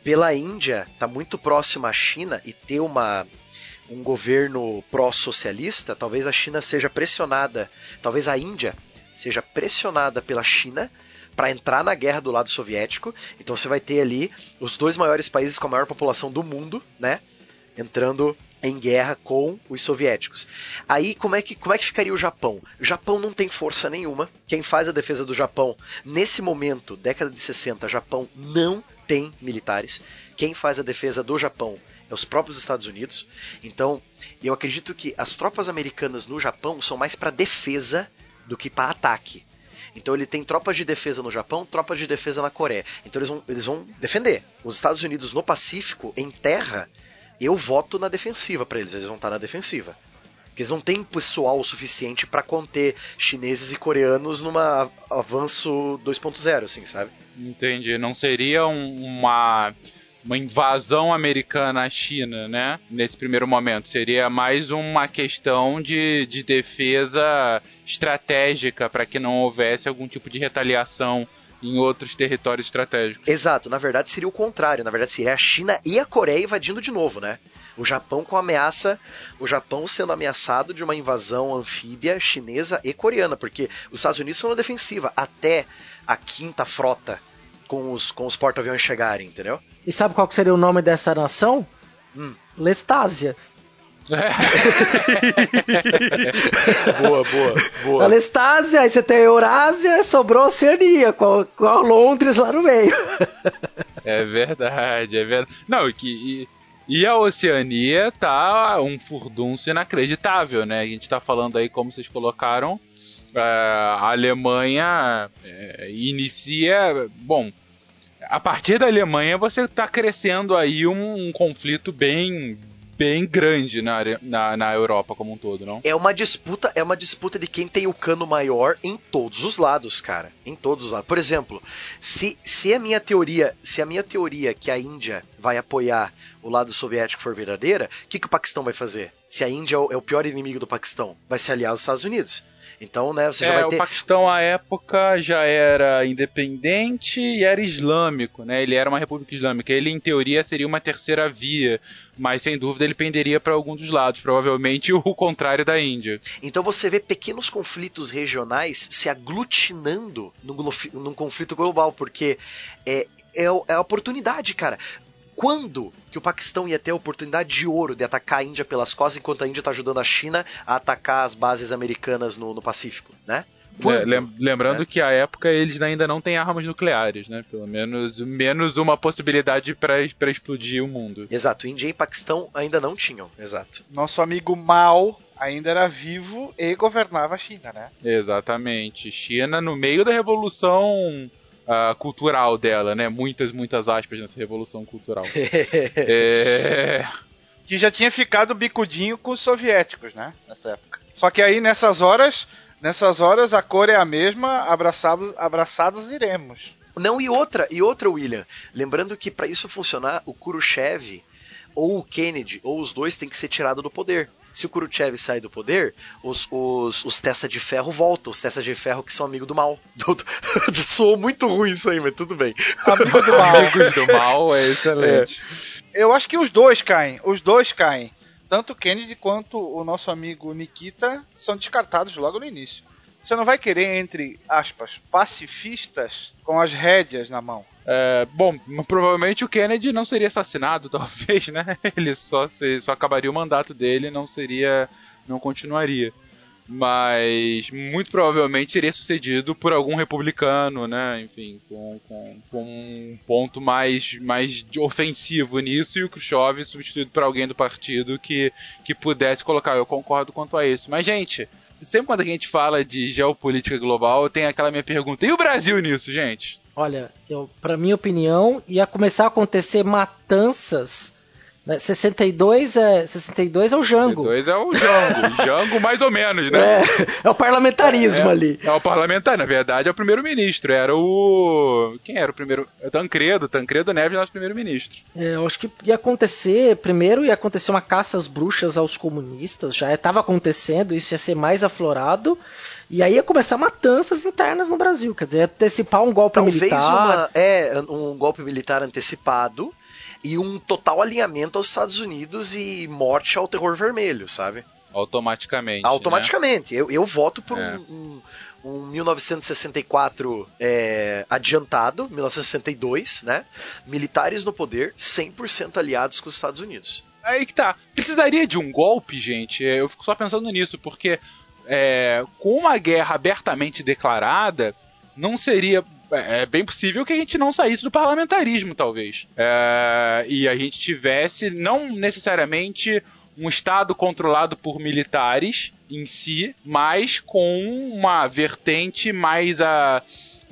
pela 0.03 0.33
Índia 0.33 0.87
tá 0.99 1.07
muito 1.07 1.37
próxima 1.37 1.87
à 1.87 1.93
China 1.93 2.41
e 2.43 2.51
ter 2.51 2.79
uma 2.79 3.25
um 3.89 4.01
governo 4.01 4.83
pró-socialista, 4.89 5.95
talvez 5.95 6.25
a 6.25 6.31
China 6.31 6.61
seja 6.61 6.89
pressionada, 6.89 7.69
talvez 8.01 8.27
a 8.27 8.37
Índia 8.37 8.73
seja 9.13 9.41
pressionada 9.41 10.21
pela 10.21 10.41
China 10.41 10.89
para 11.35 11.51
entrar 11.51 11.83
na 11.83 11.93
guerra 11.93 12.21
do 12.21 12.31
lado 12.31 12.49
soviético. 12.49 13.13
Então 13.39 13.55
você 13.55 13.67
vai 13.67 13.79
ter 13.79 14.01
ali 14.01 14.31
os 14.59 14.77
dois 14.77 14.97
maiores 14.97 15.29
países 15.29 15.59
com 15.59 15.67
a 15.67 15.71
maior 15.71 15.85
população 15.85 16.31
do 16.31 16.43
mundo, 16.43 16.81
né? 16.99 17.19
Entrando 17.77 18.35
em 18.63 18.79
guerra 18.79 19.17
com 19.21 19.59
os 19.69 19.81
soviéticos. 19.81 20.47
Aí 20.87 21.13
como 21.13 21.35
é 21.35 21.41
que 21.41 21.53
como 21.53 21.75
é 21.75 21.77
que 21.77 21.85
ficaria 21.85 22.13
o 22.13 22.17
Japão? 22.17 22.61
O 22.79 22.83
Japão 22.83 23.19
não 23.19 23.33
tem 23.33 23.49
força 23.49 23.89
nenhuma. 23.89 24.29
Quem 24.47 24.63
faz 24.63 24.87
a 24.87 24.93
defesa 24.93 25.25
do 25.25 25.33
Japão 25.33 25.75
nesse 26.05 26.41
momento, 26.41 26.95
década 26.95 27.29
de 27.29 27.39
60, 27.39 27.89
Japão 27.89 28.27
não 28.35 28.81
tem 29.05 29.33
militares. 29.41 30.01
Quem 30.37 30.53
faz 30.53 30.79
a 30.79 30.83
defesa 30.83 31.21
do 31.21 31.37
Japão 31.37 31.77
é 32.09 32.13
os 32.13 32.23
próprios 32.23 32.57
Estados 32.57 32.87
Unidos. 32.87 33.27
Então, 33.61 34.01
eu 34.41 34.53
acredito 34.53 34.95
que 34.95 35.13
as 35.17 35.35
tropas 35.35 35.67
americanas 35.67 36.25
no 36.25 36.39
Japão 36.39 36.81
são 36.81 36.95
mais 36.95 37.15
para 37.15 37.29
defesa 37.29 38.09
do 38.45 38.55
que 38.57 38.69
para 38.69 38.89
ataque. 38.89 39.43
Então 39.95 40.15
ele 40.15 40.25
tem 40.25 40.43
tropas 40.43 40.75
de 40.75 40.85
defesa 40.85 41.21
no 41.21 41.29
Japão, 41.29 41.65
tropas 41.65 41.99
de 41.99 42.07
defesa 42.07 42.41
na 42.41 42.49
Coreia. 42.49 42.85
Então 43.05 43.19
eles 43.19 43.29
vão, 43.29 43.43
eles 43.47 43.65
vão 43.65 43.87
defender. 43.99 44.43
Os 44.63 44.75
Estados 44.75 45.03
Unidos 45.03 45.33
no 45.33 45.43
Pacífico, 45.43 46.13
em 46.17 46.31
terra, 46.31 46.89
eu 47.45 47.55
voto 47.55 47.97
na 47.99 48.07
defensiva 48.07 48.65
para 48.65 48.79
eles, 48.79 48.93
eles 48.93 49.07
vão 49.07 49.15
estar 49.15 49.29
na 49.29 49.37
defensiva. 49.37 49.95
Porque 50.45 50.61
eles 50.61 50.69
não 50.69 50.79
têm 50.79 51.03
pessoal 51.03 51.59
o 51.59 51.63
suficiente 51.63 52.27
para 52.27 52.43
conter 52.43 52.95
chineses 53.17 53.71
e 53.71 53.75
coreanos 53.75 54.43
numa 54.43 54.91
avanço 55.09 55.99
2.0, 56.05 56.63
assim, 56.63 56.85
sabe? 56.85 57.09
Entendi. 57.37 57.97
Não 57.97 58.13
seria 58.13 58.67
um, 58.67 59.03
uma 59.03 59.73
uma 60.23 60.37
invasão 60.37 61.13
americana 61.13 61.83
à 61.83 61.89
China, 61.89 62.47
né? 62.47 62.79
Nesse 62.89 63.17
primeiro 63.17 63.47
momento. 63.47 63.89
Seria 63.89 64.29
mais 64.29 64.71
uma 64.71 65.07
questão 65.07 65.81
de, 65.81 66.25
de 66.27 66.43
defesa 66.43 67.61
estratégica 67.85 68.89
para 68.89 69.05
que 69.05 69.19
não 69.19 69.39
houvesse 69.39 69.89
algum 69.89 70.07
tipo 70.07 70.29
de 70.29 70.39
retaliação 70.39 71.27
em 71.63 71.79
outros 71.79 72.13
territórios 72.13 72.67
estratégicos. 72.67 73.27
Exato, 73.27 73.69
na 73.69 73.77
verdade 73.77 74.11
seria 74.11 74.27
o 74.27 74.31
contrário, 74.31 74.83
na 74.83 74.91
verdade 74.91 75.13
seria 75.13 75.33
a 75.33 75.37
China 75.37 75.79
e 75.85 75.97
a 75.97 76.05
Coreia 76.05 76.43
invadindo 76.43 76.81
de 76.81 76.91
novo, 76.91 77.21
né? 77.21 77.39
O 77.77 77.85
Japão 77.85 78.23
com 78.23 78.37
ameaça, 78.37 78.99
o 79.39 79.47
Japão 79.47 79.87
sendo 79.87 80.11
ameaçado 80.11 80.73
de 80.73 80.83
uma 80.83 80.95
invasão 80.95 81.55
anfíbia 81.55 82.19
chinesa 82.19 82.79
e 82.83 82.93
coreana, 82.93 83.35
porque 83.35 83.69
os 83.91 83.99
Estados 83.99 84.19
Unidos 84.19 84.39
foram 84.39 84.53
na 84.53 84.57
defensiva 84.57 85.11
até 85.15 85.65
a 86.05 86.15
quinta 86.15 86.65
frota 86.65 87.19
com 87.67 87.93
os, 87.93 88.11
com 88.11 88.27
os 88.27 88.35
porta-aviões 88.35 88.81
chegarem, 88.81 89.27
entendeu? 89.27 89.59
E 89.87 89.91
sabe 89.91 90.13
qual 90.13 90.29
seria 90.29 90.53
o 90.53 90.57
nome 90.57 90.81
dessa 90.81 91.15
nação? 91.15 91.65
Hum. 92.15 92.35
Lestásia. 92.55 93.35
Boa, 97.01 97.23
boa, 97.23 97.53
boa. 97.83 98.03
Alestásia, 98.03 98.81
aí 98.81 98.89
você 98.89 99.01
tem 99.01 99.17
a 99.17 99.21
Eurásia, 99.21 100.03
sobrou 100.03 100.43
a 100.43 100.47
Oceania, 100.47 101.13
com, 101.13 101.45
com 101.55 101.65
a 101.65 101.79
Londres 101.81 102.37
lá 102.37 102.51
no 102.51 102.61
meio. 102.61 102.93
é 104.03 104.23
verdade, 104.25 105.17
é 105.17 105.23
verdade. 105.23 105.51
Não, 105.67 105.91
que. 105.91 106.07
E, 106.07 106.47
e 106.87 107.05
a 107.05 107.15
Oceania 107.17 108.11
tá 108.11 108.81
um 108.81 108.99
furdunço 108.99 109.69
inacreditável, 109.69 110.65
né? 110.65 110.81
A 110.81 110.85
gente 110.85 111.07
tá 111.07 111.21
falando 111.21 111.57
aí, 111.57 111.69
como 111.69 111.91
vocês 111.91 112.09
colocaram, 112.09 112.77
é, 113.33 113.39
a 113.39 114.11
Alemanha 114.11 115.29
é, 115.45 115.89
inicia. 115.89 117.09
Bom, 117.15 117.49
a 118.21 118.39
partir 118.39 118.77
da 118.77 118.87
Alemanha 118.87 119.37
você 119.37 119.61
está 119.61 119.87
crescendo 119.87 120.55
aí 120.55 120.85
um, 120.85 121.27
um, 121.27 121.31
conflito 121.31 121.91
bem 121.91 122.57
bem 122.97 123.25
grande 123.25 123.81
na, 123.81 123.99
na, 124.21 124.57
na 124.57 124.73
Europa 124.73 125.15
como 125.15 125.33
um 125.33 125.37
todo, 125.37 125.65
não? 125.65 125.81
É 125.83 125.93
uma 125.95 126.13
disputa, 126.13 126.71
é 126.75 126.83
uma 126.83 126.97
disputa 126.97 127.37
de 127.39 127.47
quem 127.47 127.67
tem 127.67 127.87
o 127.87 127.93
cano 127.93 128.25
maior 128.25 128.77
em 128.83 128.97
todos 128.97 129.43
os 129.43 129.57
lados, 129.57 130.01
cara. 130.01 130.31
Em 130.45 130.55
todos 130.55 130.85
os 130.85 130.91
lados. 130.91 131.07
Por 131.07 131.17
exemplo, 131.17 131.61
se, 131.99 132.37
se 132.43 132.73
a 132.73 132.79
minha 132.79 132.99
teoria, 132.99 133.55
se 133.63 133.81
a 133.81 133.85
minha 133.85 134.03
teoria 134.03 134.53
que 134.53 134.71
a 134.71 134.77
Índia 134.77 135.23
vai 135.39 135.57
apoiar 135.57 136.13
o 136.43 136.49
lado 136.49 136.73
soviético 136.73 137.23
for 137.23 137.33
verdadeira, 137.33 137.89
o 138.05 138.07
que, 138.07 138.19
que 138.19 138.27
o 138.27 138.29
Paquistão 138.29 138.63
vai 138.63 138.73
fazer? 138.73 139.11
Se 139.29 139.43
a 139.43 139.49
Índia 139.49 139.75
é 139.75 139.97
o 139.97 140.01
pior 140.01 140.25
inimigo 140.25 140.59
do 140.59 140.67
Paquistão, 140.67 141.17
vai 141.27 141.39
se 141.39 141.51
aliar 141.51 141.71
aos 141.71 141.79
Estados 141.79 142.03
Unidos. 142.03 142.43
Então, 142.79 143.13
né, 143.13 143.31
você 143.31 143.45
já 143.45 143.53
é, 143.53 143.61
vai 143.61 143.69
ter... 143.69 143.75
o 143.75 143.77
Paquistão 143.77 144.29
à 144.29 144.41
época 144.41 145.19
já 145.19 145.43
era 145.43 146.05
independente 146.05 147.21
e 147.21 147.43
era 147.43 147.61
islâmico, 147.61 148.43
né? 148.43 148.61
Ele 148.61 148.75
era 148.75 148.89
uma 148.89 148.99
república 148.99 149.33
islâmica. 149.33 149.71
Ele 149.71 149.89
em 149.89 149.99
teoria 149.99 150.43
seria 150.43 150.67
uma 150.67 150.81
terceira 150.81 151.29
via, 151.29 151.79
mas 152.17 152.41
sem 152.41 152.57
dúvida 152.57 152.83
ele 152.83 152.93
penderia 152.93 153.39
para 153.39 153.53
algum 153.53 153.75
dos 153.75 153.89
lados, 153.89 154.19
provavelmente 154.19 154.91
o 154.91 155.01
contrário 155.15 155.63
da 155.63 155.79
Índia. 155.79 156.19
Então 156.41 156.61
você 156.61 156.89
vê 156.89 156.99
pequenos 156.99 157.49
conflitos 157.49 158.11
regionais 158.11 158.87
se 158.91 159.07
aglutinando 159.07 160.33
num, 160.43 160.57
num 160.93 161.13
conflito 161.13 161.55
global, 161.55 161.93
porque 161.93 162.37
é, 162.85 163.07
é, 163.33 163.45
é 163.45 163.73
a 163.73 163.81
oportunidade, 163.81 164.53
cara 164.53 164.77
quando 165.35 165.93
que 166.11 166.17
o 166.17 166.21
Paquistão 166.21 166.67
ia 166.67 166.79
ter 166.79 166.91
a 166.91 166.95
oportunidade 166.95 167.49
de 167.49 167.67
ouro 167.67 167.95
de 167.95 168.03
atacar 168.03 168.39
a 168.39 168.43
Índia 168.43 168.65
pelas 168.65 168.93
costas, 168.93 169.19
enquanto 169.19 169.43
a 169.43 169.47
Índia 169.47 169.61
está 169.61 169.71
ajudando 169.71 169.99
a 169.99 170.03
China 170.03 170.45
a 170.65 170.75
atacar 170.75 171.25
as 171.25 171.35
bases 171.35 171.71
americanas 171.71 172.37
no, 172.37 172.53
no 172.53 172.61
Pacífico, 172.61 173.13
né? 173.25 173.45
Quando, 173.81 174.31
lembrando 174.37 174.79
né? 174.79 174.85
que 174.85 175.01
a 175.01 175.09
época 175.09 175.49
eles 175.49 175.81
ainda 175.81 176.07
não 176.07 176.21
têm 176.21 176.37
armas 176.37 176.63
nucleares, 176.63 177.27
né? 177.27 177.43
Pelo 177.49 177.65
menos 177.65 178.19
menos 178.19 178.77
uma 178.77 178.95
possibilidade 178.95 179.73
para 179.73 179.99
explodir 179.99 180.83
o 180.83 180.87
mundo. 180.87 181.27
Exato, 181.29 181.67
Índia 181.67 181.87
e 181.87 181.93
Paquistão 181.93 182.49
ainda 182.53 182.79
não 182.79 182.95
tinham, 182.95 183.29
exato. 183.37 183.83
Nosso 183.89 184.21
amigo 184.21 184.55
Mao 184.55 185.19
ainda 185.35 185.71
era 185.71 185.87
vivo 185.87 186.53
e 186.57 186.75
governava 186.75 187.35
a 187.35 187.37
China, 187.37 187.73
né? 187.73 187.89
Exatamente. 188.03 189.11
China 189.11 189.59
no 189.59 189.75
meio 189.75 190.05
da 190.05 190.11
revolução 190.11 191.29
uh, 191.67 191.95
cultural 191.95 192.57
dela, 192.57 192.95
né? 192.95 193.09
Muitas, 193.09 193.51
muitas 193.51 193.89
aspas 193.89 194.19
nessa 194.19 194.39
revolução 194.39 194.85
cultural. 194.85 195.25
é... 195.95 197.05
Que 197.65 197.77
já 197.77 197.89
tinha 197.89 198.11
ficado 198.11 198.53
bicudinho 198.53 199.17
com 199.17 199.31
os 199.31 199.39
soviéticos, 199.39 200.13
né? 200.13 200.33
Nessa 200.47 200.71
época. 200.71 200.99
Só 201.15 201.29
que 201.29 201.41
aí 201.41 201.61
nessas 201.61 202.01
horas, 202.01 202.47
nessas 202.81 203.21
horas 203.21 203.53
a 203.53 203.61
cor 203.61 203.89
é 203.89 203.95
a 203.95 204.05
mesma, 204.05 204.63
abraçados, 204.63 205.33
abraçados 205.37 206.11
iremos. 206.11 206.75
Não, 206.95 207.19
e 207.19 207.29
outra, 207.29 207.67
e 207.71 207.81
outra, 207.81 208.09
William. 208.09 208.45
Lembrando 208.73 209.17
que 209.17 209.31
para 209.31 209.47
isso 209.47 209.67
funcionar, 209.67 210.21
o 210.25 210.33
Khrushchev 210.33 211.23
ou 211.75 211.97
o 211.97 212.03
Kennedy, 212.03 212.59
ou 212.63 212.79
os 212.79 212.93
dois, 212.93 213.17
tem 213.17 213.27
que 213.27 213.37
ser 213.37 213.47
tirado 213.47 213.81
do 213.81 213.89
poder. 213.89 214.29
Se 214.53 214.65
o 214.65 214.69
Khrushchev 214.69 215.17
sai 215.17 215.39
do 215.39 215.49
poder, 215.49 215.93
os, 216.21 216.47
os, 216.51 217.03
os 217.03 217.19
Testa 217.19 217.47
de 217.47 217.59
Ferro 217.59 217.91
voltam, 217.91 218.31
os 218.31 218.39
Testa 218.39 218.61
de 218.61 218.75
Ferro 218.75 219.03
que 219.03 219.11
são 219.11 219.25
amigos 219.25 219.47
do 219.47 219.55
mal. 219.55 219.79
Soou 220.75 221.17
muito 221.17 221.47
ruim 221.47 221.71
isso 221.71 221.89
aí, 221.89 221.99
mas 221.99 222.13
tudo 222.13 222.35
bem. 222.35 222.53
Amigo 222.85 223.21
do 223.21 223.31
mal. 223.31 223.55
Amigos 223.55 223.95
do 223.95 224.07
mal 224.07 224.55
é 224.55 224.67
excelente. 224.67 225.43
É. 225.93 226.01
Eu 226.03 226.13
acho 226.13 226.29
que 226.29 226.37
os 226.37 226.51
dois 226.51 226.81
caem, 226.81 227.19
os 227.23 227.41
dois 227.41 227.71
caem. 227.71 228.11
Tanto 228.49 228.73
o 228.73 228.75
Kennedy 228.75 229.15
quanto 229.15 229.57
o 229.57 229.83
nosso 229.83 230.11
amigo 230.11 230.53
Nikita 230.53 231.25
são 231.35 231.57
descartados 231.57 232.15
logo 232.17 232.39
no 232.39 232.45
início. 232.45 232.83
Você 233.23 233.35
não 233.35 233.45
vai 233.45 233.57
querer, 233.57 233.97
entre 233.97 234.39
aspas, 234.47 234.99
pacifistas 235.09 236.33
com 236.43 236.59
as 236.59 236.73
rédeas 236.73 237.29
na 237.29 237.41
mão. 237.41 237.65
É, 237.85 238.25
bom, 238.33 238.57
provavelmente 238.87 239.43
o 239.43 239.49
Kennedy 239.49 239.91
não 239.91 240.05
seria 240.05 240.27
assassinado, 240.27 240.87
talvez, 240.91 241.47
né? 241.49 241.77
Ele 241.95 242.15
só, 242.15 242.47
se, 242.47 242.81
só 242.81 242.91
acabaria 242.91 243.29
o 243.29 243.33
mandato 243.33 243.73
dele 243.73 244.09
não 244.09 244.25
seria. 244.25 244.89
não 245.27 245.39
continuaria. 245.39 246.13
Mas 246.65 247.69
muito 247.71 248.09
provavelmente 248.09 248.71
seria 248.71 248.93
sucedido 248.93 249.53
por 249.53 249.73
algum 249.73 249.95
republicano, 249.95 250.87
né? 250.87 251.21
Enfim, 251.21 251.59
com, 251.67 251.99
com, 252.07 252.41
com 252.49 252.63
um 252.63 253.19
ponto 253.27 253.59
mais, 253.59 254.17
mais 254.21 254.65
ofensivo 254.77 255.59
nisso 255.59 255.99
e 255.99 256.05
o 256.05 256.09
Khrushchev 256.09 256.63
substituído 256.63 257.11
por 257.11 257.21
alguém 257.21 257.45
do 257.49 257.53
partido 257.53 258.17
que, 258.17 258.51
que 258.85 258.95
pudesse 258.95 259.43
colocar. 259.43 259.75
Eu 259.75 259.85
concordo 259.85 260.31
quanto 260.31 260.55
a 260.55 260.65
isso. 260.65 260.89
Mas, 260.89 261.05
gente, 261.05 261.49
sempre 261.81 262.07
quando 262.07 262.21
a 262.21 262.25
gente 262.25 262.47
fala 262.47 262.83
de 262.83 263.11
geopolítica 263.11 263.77
global, 263.77 264.29
tem 264.29 264.45
aquela 264.45 264.71
minha 264.71 264.83
pergunta: 264.83 265.25
e 265.25 265.31
o 265.31 265.37
Brasil 265.37 265.79
nisso, 265.79 266.11
gente? 266.11 266.61
Olha, 266.75 267.11
eu, 267.29 267.49
pra 267.61 267.77
minha 267.77 267.95
opinião, 267.95 268.61
ia 268.67 268.87
começar 268.87 269.25
a 269.25 269.27
acontecer 269.27 269.83
matanças 269.83 271.15
62 271.65 272.75
né? 272.75 273.03
é, 273.03 273.07
62 273.07 273.71
é 273.71 273.77
o 273.77 273.83
Jango. 273.83 274.23
62 274.23 274.47
é 274.47 274.57
o 274.57 274.75
Jango. 274.75 275.43
Jango 275.45 275.79
mais 275.79 276.01
ou 276.01 276.11
menos, 276.11 276.51
né? 276.51 276.81
É, 276.81 276.83
é 277.23 277.29
o 277.29 277.35
parlamentarismo 277.35 278.27
é, 278.27 278.31
ali. 278.31 278.59
É 278.61 278.71
o 278.71 278.81
parlamentar, 278.81 279.37
na 279.37 279.45
verdade 279.45 279.87
é 279.87 279.91
o 279.91 279.93
primeiro-ministro. 279.93 280.73
Era 280.73 280.93
o. 280.93 281.97
Quem 282.03 282.17
era 282.17 282.31
o 282.31 282.33
primeiro? 282.33 282.67
É 282.81 282.89
Tancredo. 282.89 283.47
Tancredo 283.47 283.93
Neves, 283.93 284.17
nosso 284.17 284.31
primeiro-ministro. 284.31 284.99
É, 285.15 285.35
eu 285.35 285.45
acho 285.45 285.57
que 285.57 285.71
ia 285.83 285.95
acontecer. 285.95 286.75
Primeiro 286.77 287.23
ia 287.23 287.33
acontecer 287.33 287.71
uma 287.71 287.81
caça 287.81 288.17
às 288.17 288.27
bruxas 288.27 288.77
aos 288.77 288.97
comunistas. 288.97 289.73
Já 289.73 289.93
estava 289.93 290.19
acontecendo, 290.19 290.93
isso 290.93 291.13
ia 291.13 291.17
ser 291.17 291.35
mais 291.35 291.63
aflorado. 291.63 292.37
E 292.89 293.01
aí 293.01 293.15
ia 293.15 293.23
começar 293.23 293.57
matanças 293.57 294.25
internas 294.25 294.67
no 294.67 294.75
Brasil. 294.75 295.15
Quer 295.15 295.25
dizer, 295.25 295.41
antecipar 295.43 296.03
um 296.03 296.11
golpe 296.11 296.35
Talvez 296.35 296.55
militar. 296.55 296.89
Uma, 296.89 297.29
é, 297.33 297.81
um 297.89 298.17
golpe 298.17 298.41
militar 298.41 298.83
antecipado 298.83 299.73
e 300.23 300.37
um 300.37 300.57
total 300.57 301.01
alinhamento 301.01 301.57
aos 301.57 301.67
Estados 301.67 301.99
Unidos 301.99 302.55
e 302.55 302.87
morte 302.87 303.37
ao 303.37 303.47
terror 303.47 303.75
vermelho, 303.75 304.27
sabe? 304.27 304.63
Automaticamente. 304.93 305.85
Automaticamente. 305.85 306.73
Né? 306.73 306.81
Eu, 306.81 306.91
eu 306.91 307.05
voto 307.05 307.41
por 307.41 307.57
é. 307.57 307.77
um, 307.77 308.21
um, 308.63 308.69
um, 308.69 308.85
1964 308.87 310.47
é, 310.59 311.25
adiantado, 311.29 312.07
1962, 312.09 313.23
né? 313.23 313.45
Militares 313.85 314.45
no 314.45 314.53
poder, 314.53 314.93
100% 314.97 315.77
aliados 315.77 316.19
com 316.19 316.29
os 316.29 316.35
Estados 316.35 316.61
Unidos. 316.61 317.03
Aí 317.23 317.45
que 317.45 317.53
tá. 317.53 317.75
Precisaria 317.93 318.45
de 318.45 318.57
um 318.57 318.71
golpe, 318.71 319.19
gente? 319.19 319.63
Eu 319.63 319.89
fico 319.89 320.05
só 320.05 320.13
pensando 320.13 320.49
nisso, 320.51 320.77
porque 320.77 321.19
é, 321.65 322.23
com 322.39 322.57
uma 322.57 322.77
guerra 322.77 323.15
abertamente 323.15 323.81
declarada, 323.81 324.75
não 325.15 325.37
seria 325.37 325.83
é, 326.13 326.41
é 326.41 326.45
bem 326.45 326.63
possível 326.63 327.05
que 327.05 327.13
a 327.13 327.17
gente 327.17 327.37
não 327.37 327.51
saísse 327.51 327.83
do 327.83 327.91
parlamentarismo, 327.91 328.75
talvez. 328.75 329.27
É, 329.35 330.25
e 330.27 330.47
a 330.47 330.55
gente 330.55 330.79
tivesse, 330.79 331.49
não 331.49 331.91
necessariamente 331.91 333.03
um 333.37 333.49
Estado 333.49 333.95
controlado 333.95 334.55
por 334.55 334.79
militares 334.79 335.73
em 335.89 336.05
si, 336.05 336.55
mas 336.63 337.19
com 337.19 337.91
uma 337.93 338.27
vertente 338.27 339.11
mais 339.11 339.59
a. 339.61 340.01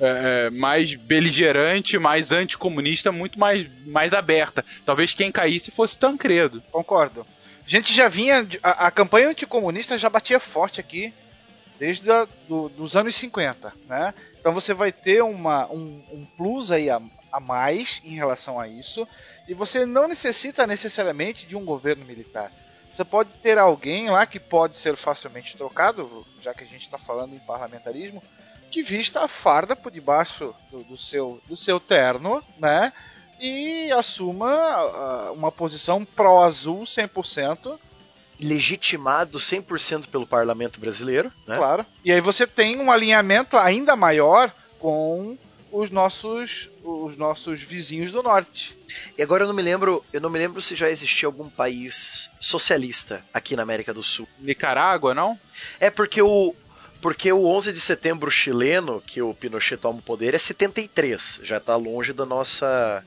É, 0.00 0.46
é, 0.46 0.50
mais 0.50 0.94
beligerante, 0.94 1.96
mais 1.96 2.32
anticomunista, 2.32 3.12
muito 3.12 3.38
mais, 3.38 3.68
mais 3.86 4.12
aberta. 4.12 4.64
Talvez 4.84 5.14
quem 5.14 5.30
caísse 5.30 5.70
fosse 5.70 5.96
Tancredo. 5.96 6.60
Concordo. 6.72 7.24
A 7.64 7.68
gente 7.68 7.94
já 7.94 8.08
vinha. 8.08 8.44
A, 8.64 8.88
a 8.88 8.90
campanha 8.90 9.28
anticomunista 9.28 9.96
já 9.96 10.10
batia 10.10 10.40
forte 10.40 10.80
aqui 10.80 11.14
desde 11.78 12.10
a, 12.10 12.26
do, 12.48 12.68
dos 12.68 12.96
anos 12.96 13.14
50, 13.14 13.72
né? 13.88 14.14
Então 14.38 14.52
você 14.52 14.74
vai 14.74 14.92
ter 14.92 15.22
uma, 15.22 15.70
um, 15.70 16.02
um 16.12 16.26
plus 16.36 16.70
aí 16.70 16.90
a, 16.90 17.00
a 17.30 17.40
mais 17.40 18.00
em 18.04 18.14
relação 18.14 18.58
a 18.58 18.68
isso, 18.68 19.06
e 19.48 19.54
você 19.54 19.86
não 19.86 20.08
necessita 20.08 20.66
necessariamente 20.66 21.46
de 21.46 21.56
um 21.56 21.64
governo 21.64 22.04
militar. 22.04 22.52
Você 22.92 23.04
pode 23.04 23.30
ter 23.34 23.56
alguém 23.56 24.10
lá 24.10 24.26
que 24.26 24.38
pode 24.38 24.78
ser 24.78 24.96
facilmente 24.96 25.56
trocado, 25.56 26.26
já 26.42 26.52
que 26.52 26.62
a 26.62 26.66
gente 26.66 26.82
está 26.82 26.98
falando 26.98 27.34
em 27.34 27.38
parlamentarismo, 27.38 28.22
que 28.70 28.82
vista 28.82 29.24
a 29.24 29.28
farda 29.28 29.74
por 29.74 29.90
debaixo 29.90 30.54
do, 30.70 30.84
do, 30.84 30.98
seu, 30.98 31.40
do 31.46 31.56
seu 31.56 31.80
terno, 31.80 32.42
né? 32.58 32.92
E 33.40 33.90
assuma 33.92 34.84
uh, 34.84 35.32
uma 35.32 35.50
posição 35.50 36.04
pró-azul 36.04 36.84
100%, 36.84 37.78
legitimado 38.42 39.38
100% 39.38 40.06
pelo 40.08 40.26
parlamento 40.26 40.80
brasileiro, 40.80 41.32
né? 41.46 41.56
Claro. 41.56 41.86
E 42.04 42.12
aí 42.12 42.20
você 42.20 42.46
tem 42.46 42.78
um 42.80 42.90
alinhamento 42.90 43.56
ainda 43.56 43.96
maior 43.96 44.52
com 44.78 45.38
os 45.70 45.90
nossos 45.90 46.68
os 46.84 47.16
nossos 47.16 47.62
vizinhos 47.62 48.12
do 48.12 48.22
norte. 48.22 48.76
E 49.16 49.22
agora 49.22 49.44
eu 49.44 49.48
não 49.48 49.54
me 49.54 49.62
lembro, 49.62 50.04
eu 50.12 50.20
não 50.20 50.28
me 50.28 50.38
lembro 50.38 50.60
se 50.60 50.76
já 50.76 50.90
existia 50.90 51.26
algum 51.26 51.48
país 51.48 52.28
socialista 52.38 53.24
aqui 53.32 53.56
na 53.56 53.62
América 53.62 53.94
do 53.94 54.02
Sul. 54.02 54.28
Nicarágua, 54.38 55.14
não? 55.14 55.38
É 55.80 55.90
porque 55.90 56.20
o 56.20 56.54
porque 57.00 57.32
o 57.32 57.46
11 57.46 57.72
de 57.72 57.80
setembro 57.80 58.30
chileno, 58.30 59.02
que 59.04 59.20
o 59.20 59.34
Pinochet 59.34 59.76
toma 59.76 59.98
o 59.98 60.02
poder, 60.02 60.34
é 60.34 60.38
73, 60.38 61.40
já 61.42 61.56
está 61.56 61.74
longe 61.74 62.12
da 62.12 62.24
nossa, 62.24 63.04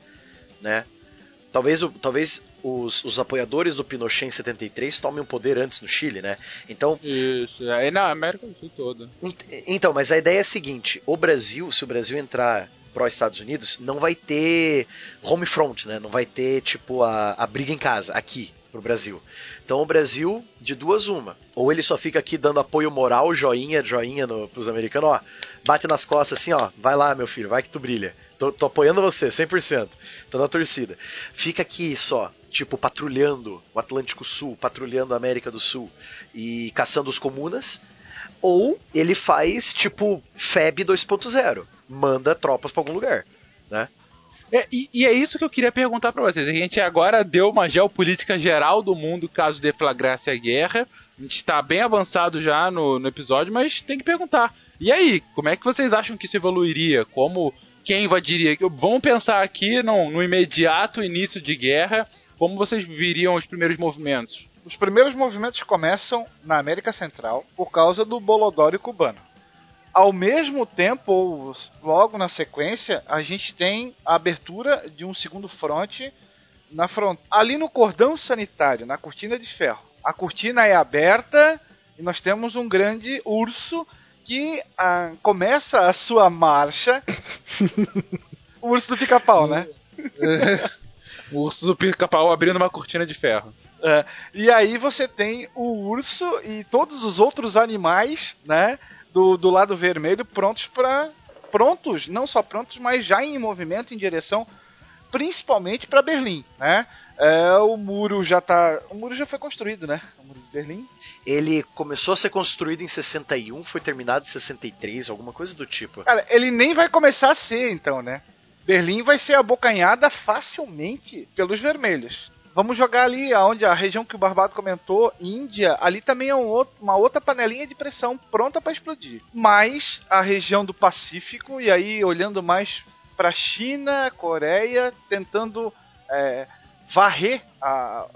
né? 0.60 0.84
Talvez, 1.56 1.80
talvez 2.02 2.44
os, 2.62 3.02
os, 3.02 3.18
apoiadores 3.18 3.76
do 3.76 3.82
Pinochet 3.82 4.26
em 4.26 4.30
73 4.30 5.00
tomem 5.00 5.22
o 5.22 5.24
poder 5.24 5.56
antes 5.56 5.80
no 5.80 5.88
Chile, 5.88 6.20
né? 6.20 6.36
Então. 6.68 7.00
Isso, 7.02 7.66
aí 7.70 7.90
na 7.90 8.10
América 8.10 8.46
do 8.46 8.54
Sul 8.60 8.70
toda. 8.76 9.08
Então, 9.66 9.94
mas 9.94 10.12
a 10.12 10.18
ideia 10.18 10.36
é 10.36 10.40
a 10.42 10.44
seguinte: 10.44 11.02
o 11.06 11.16
Brasil, 11.16 11.72
se 11.72 11.82
o 11.82 11.86
Brasil 11.86 12.18
entrar 12.18 12.70
pró-Estados 12.92 13.40
Unidos, 13.40 13.78
não 13.80 13.98
vai 13.98 14.14
ter 14.14 14.86
home 15.22 15.46
front, 15.46 15.86
né? 15.86 15.98
Não 15.98 16.10
vai 16.10 16.26
ter, 16.26 16.60
tipo, 16.60 17.02
a, 17.02 17.32
a 17.32 17.46
briga 17.46 17.72
em 17.72 17.78
casa, 17.78 18.12
aqui, 18.12 18.52
pro 18.70 18.82
Brasil. 18.82 19.22
Então 19.64 19.80
o 19.80 19.86
Brasil, 19.86 20.44
de 20.60 20.74
duas 20.74 21.08
uma. 21.08 21.38
Ou 21.54 21.72
ele 21.72 21.82
só 21.82 21.96
fica 21.96 22.18
aqui 22.18 22.36
dando 22.36 22.60
apoio 22.60 22.90
moral, 22.90 23.32
joinha, 23.32 23.82
joinha 23.82 24.26
no, 24.26 24.46
pros 24.46 24.68
americanos, 24.68 25.08
ó. 25.08 25.20
Bate 25.66 25.88
nas 25.88 26.04
costas 26.04 26.38
assim, 26.38 26.52
ó. 26.52 26.68
Vai 26.76 26.94
lá, 26.94 27.14
meu 27.14 27.26
filho, 27.26 27.48
vai 27.48 27.62
que 27.62 27.70
tu 27.70 27.80
brilha 27.80 28.14
Tô, 28.38 28.52
tô 28.52 28.66
apoiando 28.66 29.00
você, 29.00 29.28
100%. 29.28 29.88
Tô 30.30 30.38
na 30.38 30.48
torcida. 30.48 30.98
Fica 31.32 31.62
aqui 31.62 31.96
só, 31.96 32.32
tipo, 32.50 32.76
patrulhando 32.76 33.62
o 33.72 33.78
Atlântico 33.78 34.24
Sul, 34.24 34.56
patrulhando 34.56 35.14
a 35.14 35.16
América 35.16 35.50
do 35.50 35.58
Sul 35.58 35.90
e 36.34 36.70
caçando 36.74 37.08
os 37.08 37.18
comunas. 37.18 37.80
Ou 38.42 38.78
ele 38.94 39.14
faz, 39.14 39.72
tipo, 39.72 40.22
FEB 40.34 40.84
2.0. 40.84 41.66
Manda 41.88 42.34
tropas 42.34 42.70
para 42.70 42.80
algum 42.80 42.92
lugar, 42.92 43.24
né? 43.70 43.88
É, 44.52 44.66
e, 44.70 44.88
e, 44.94 45.04
é 45.04 45.12
isso 45.12 45.38
que 45.38 45.44
eu 45.44 45.50
queria 45.50 45.72
perguntar 45.72 46.12
para 46.12 46.22
vocês. 46.22 46.46
A 46.46 46.52
gente 46.52 46.80
agora 46.80 47.24
deu 47.24 47.50
uma 47.50 47.68
geopolítica 47.68 48.38
geral 48.38 48.80
do 48.80 48.94
mundo 48.94 49.28
caso 49.28 49.60
deflagrasse 49.60 50.30
a 50.30 50.36
guerra. 50.36 50.86
A 51.18 51.22
gente 51.22 51.36
está 51.36 51.60
bem 51.60 51.80
avançado 51.80 52.40
já 52.40 52.70
no, 52.70 52.98
no, 52.98 53.08
episódio, 53.08 53.52
mas 53.52 53.80
tem 53.80 53.98
que 53.98 54.04
perguntar. 54.04 54.54
E 54.78 54.92
aí, 54.92 55.20
como 55.34 55.48
é 55.48 55.56
que 55.56 55.64
vocês 55.64 55.92
acham 55.92 56.16
que 56.16 56.26
isso 56.26 56.36
evoluiria? 56.36 57.04
Como 57.04 57.52
quem 57.86 58.04
invadiria? 58.04 58.56
Vamos 58.60 59.00
pensar 59.00 59.42
aqui 59.42 59.82
no, 59.82 60.10
no 60.10 60.22
imediato 60.22 61.02
início 61.02 61.40
de 61.40 61.56
guerra. 61.56 62.06
Como 62.38 62.56
vocês 62.56 62.84
viriam 62.84 63.34
os 63.34 63.46
primeiros 63.46 63.78
movimentos? 63.78 64.46
Os 64.64 64.76
primeiros 64.76 65.14
movimentos 65.14 65.62
começam 65.62 66.26
na 66.44 66.58
América 66.58 66.92
Central 66.92 67.46
por 67.56 67.70
causa 67.70 68.04
do 68.04 68.20
Bolodório 68.20 68.78
cubano 68.78 69.18
ao 69.96 70.12
mesmo 70.12 70.66
tempo, 70.66 71.56
logo 71.82 72.18
na 72.18 72.28
sequência, 72.28 73.02
a 73.06 73.22
gente 73.22 73.54
tem 73.54 73.96
a 74.04 74.14
abertura 74.14 74.90
de 74.94 75.06
um 75.06 75.14
segundo 75.14 75.48
fronte 75.48 76.12
na 76.70 76.86
front... 76.86 77.18
ali 77.30 77.56
no 77.56 77.66
cordão 77.66 78.14
sanitário, 78.14 78.84
na 78.84 78.98
cortina 78.98 79.38
de 79.38 79.46
ferro. 79.46 79.82
A 80.04 80.12
cortina 80.12 80.66
é 80.66 80.74
aberta 80.74 81.58
e 81.98 82.02
nós 82.02 82.20
temos 82.20 82.56
um 82.56 82.68
grande 82.68 83.22
urso 83.24 83.86
que 84.26 84.60
ah, 84.76 85.12
começa 85.22 85.86
a 85.86 85.92
sua 85.92 86.28
marcha. 86.28 87.02
o 88.60 88.70
urso 88.70 88.88
do 88.88 88.98
pica-pau, 88.98 89.46
né? 89.46 89.68
o 91.30 91.42
urso 91.42 91.64
do 91.64 91.76
pica-pau 91.76 92.32
abrindo 92.32 92.56
uma 92.56 92.68
cortina 92.68 93.06
de 93.06 93.14
ferro. 93.14 93.54
É, 93.80 94.04
e 94.34 94.50
aí 94.50 94.76
você 94.78 95.06
tem 95.06 95.48
o 95.54 95.88
urso 95.88 96.24
e 96.42 96.64
todos 96.64 97.04
os 97.04 97.20
outros 97.20 97.56
animais, 97.56 98.36
né? 98.44 98.78
do, 99.12 99.36
do 99.36 99.48
lado 99.48 99.76
vermelho 99.76 100.24
prontos 100.24 100.66
para 100.66 101.08
prontos, 101.52 102.08
não 102.08 102.26
só 102.26 102.42
prontos, 102.42 102.78
mas 102.78 103.04
já 103.04 103.24
em 103.24 103.38
movimento 103.38 103.94
em 103.94 103.96
direção 103.96 104.46
principalmente 105.10 105.86
para 105.86 106.02
Berlim, 106.02 106.44
né? 106.58 106.86
É, 107.18 107.56
o 107.58 107.76
muro 107.76 108.22
já 108.22 108.40
tá, 108.40 108.82
o 108.90 108.94
muro 108.94 109.14
já 109.14 109.24
foi 109.24 109.38
construído, 109.38 109.86
né? 109.86 110.00
O 110.18 110.24
muro 110.24 110.40
de 110.40 110.52
Berlim. 110.52 110.86
Ele 111.24 111.62
começou 111.74 112.12
a 112.12 112.16
ser 112.16 112.28
construído 112.28 112.82
em 112.82 112.88
61, 112.88 113.64
foi 113.64 113.80
terminado 113.80 114.26
em 114.26 114.28
63, 114.28 115.08
alguma 115.08 115.32
coisa 115.32 115.54
do 115.54 115.64
tipo. 115.64 116.04
Cara, 116.04 116.26
ele 116.28 116.50
nem 116.50 116.74
vai 116.74 116.88
começar 116.88 117.30
a 117.30 117.34
ser, 117.34 117.70
então, 117.70 118.02
né? 118.02 118.22
Berlim 118.64 119.02
vai 119.02 119.18
ser 119.18 119.34
abocanhada 119.34 120.10
facilmente 120.10 121.28
pelos 121.34 121.60
vermelhos. 121.60 122.30
Vamos 122.56 122.78
jogar 122.78 123.04
ali 123.04 123.34
aonde 123.34 123.66
a 123.66 123.74
região 123.74 124.02
que 124.02 124.14
o 124.14 124.18
Barbado 124.18 124.54
comentou, 124.54 125.12
Índia, 125.20 125.76
ali 125.78 126.00
também 126.00 126.30
é 126.30 126.34
um 126.34 126.46
outro, 126.46 126.74
uma 126.80 126.96
outra 126.96 127.20
panelinha 127.20 127.66
de 127.66 127.74
pressão 127.74 128.16
pronta 128.16 128.62
para 128.62 128.72
explodir. 128.72 129.20
Mas 129.32 130.00
a 130.08 130.22
região 130.22 130.64
do 130.64 130.72
Pacífico, 130.72 131.60
e 131.60 131.70
aí 131.70 132.02
olhando 132.02 132.42
mais 132.42 132.82
para 133.16 133.32
China, 133.32 134.10
Coreia, 134.16 134.92
tentando 135.08 135.72
é, 136.10 136.46
varrer 136.88 137.42
a, 137.60 138.06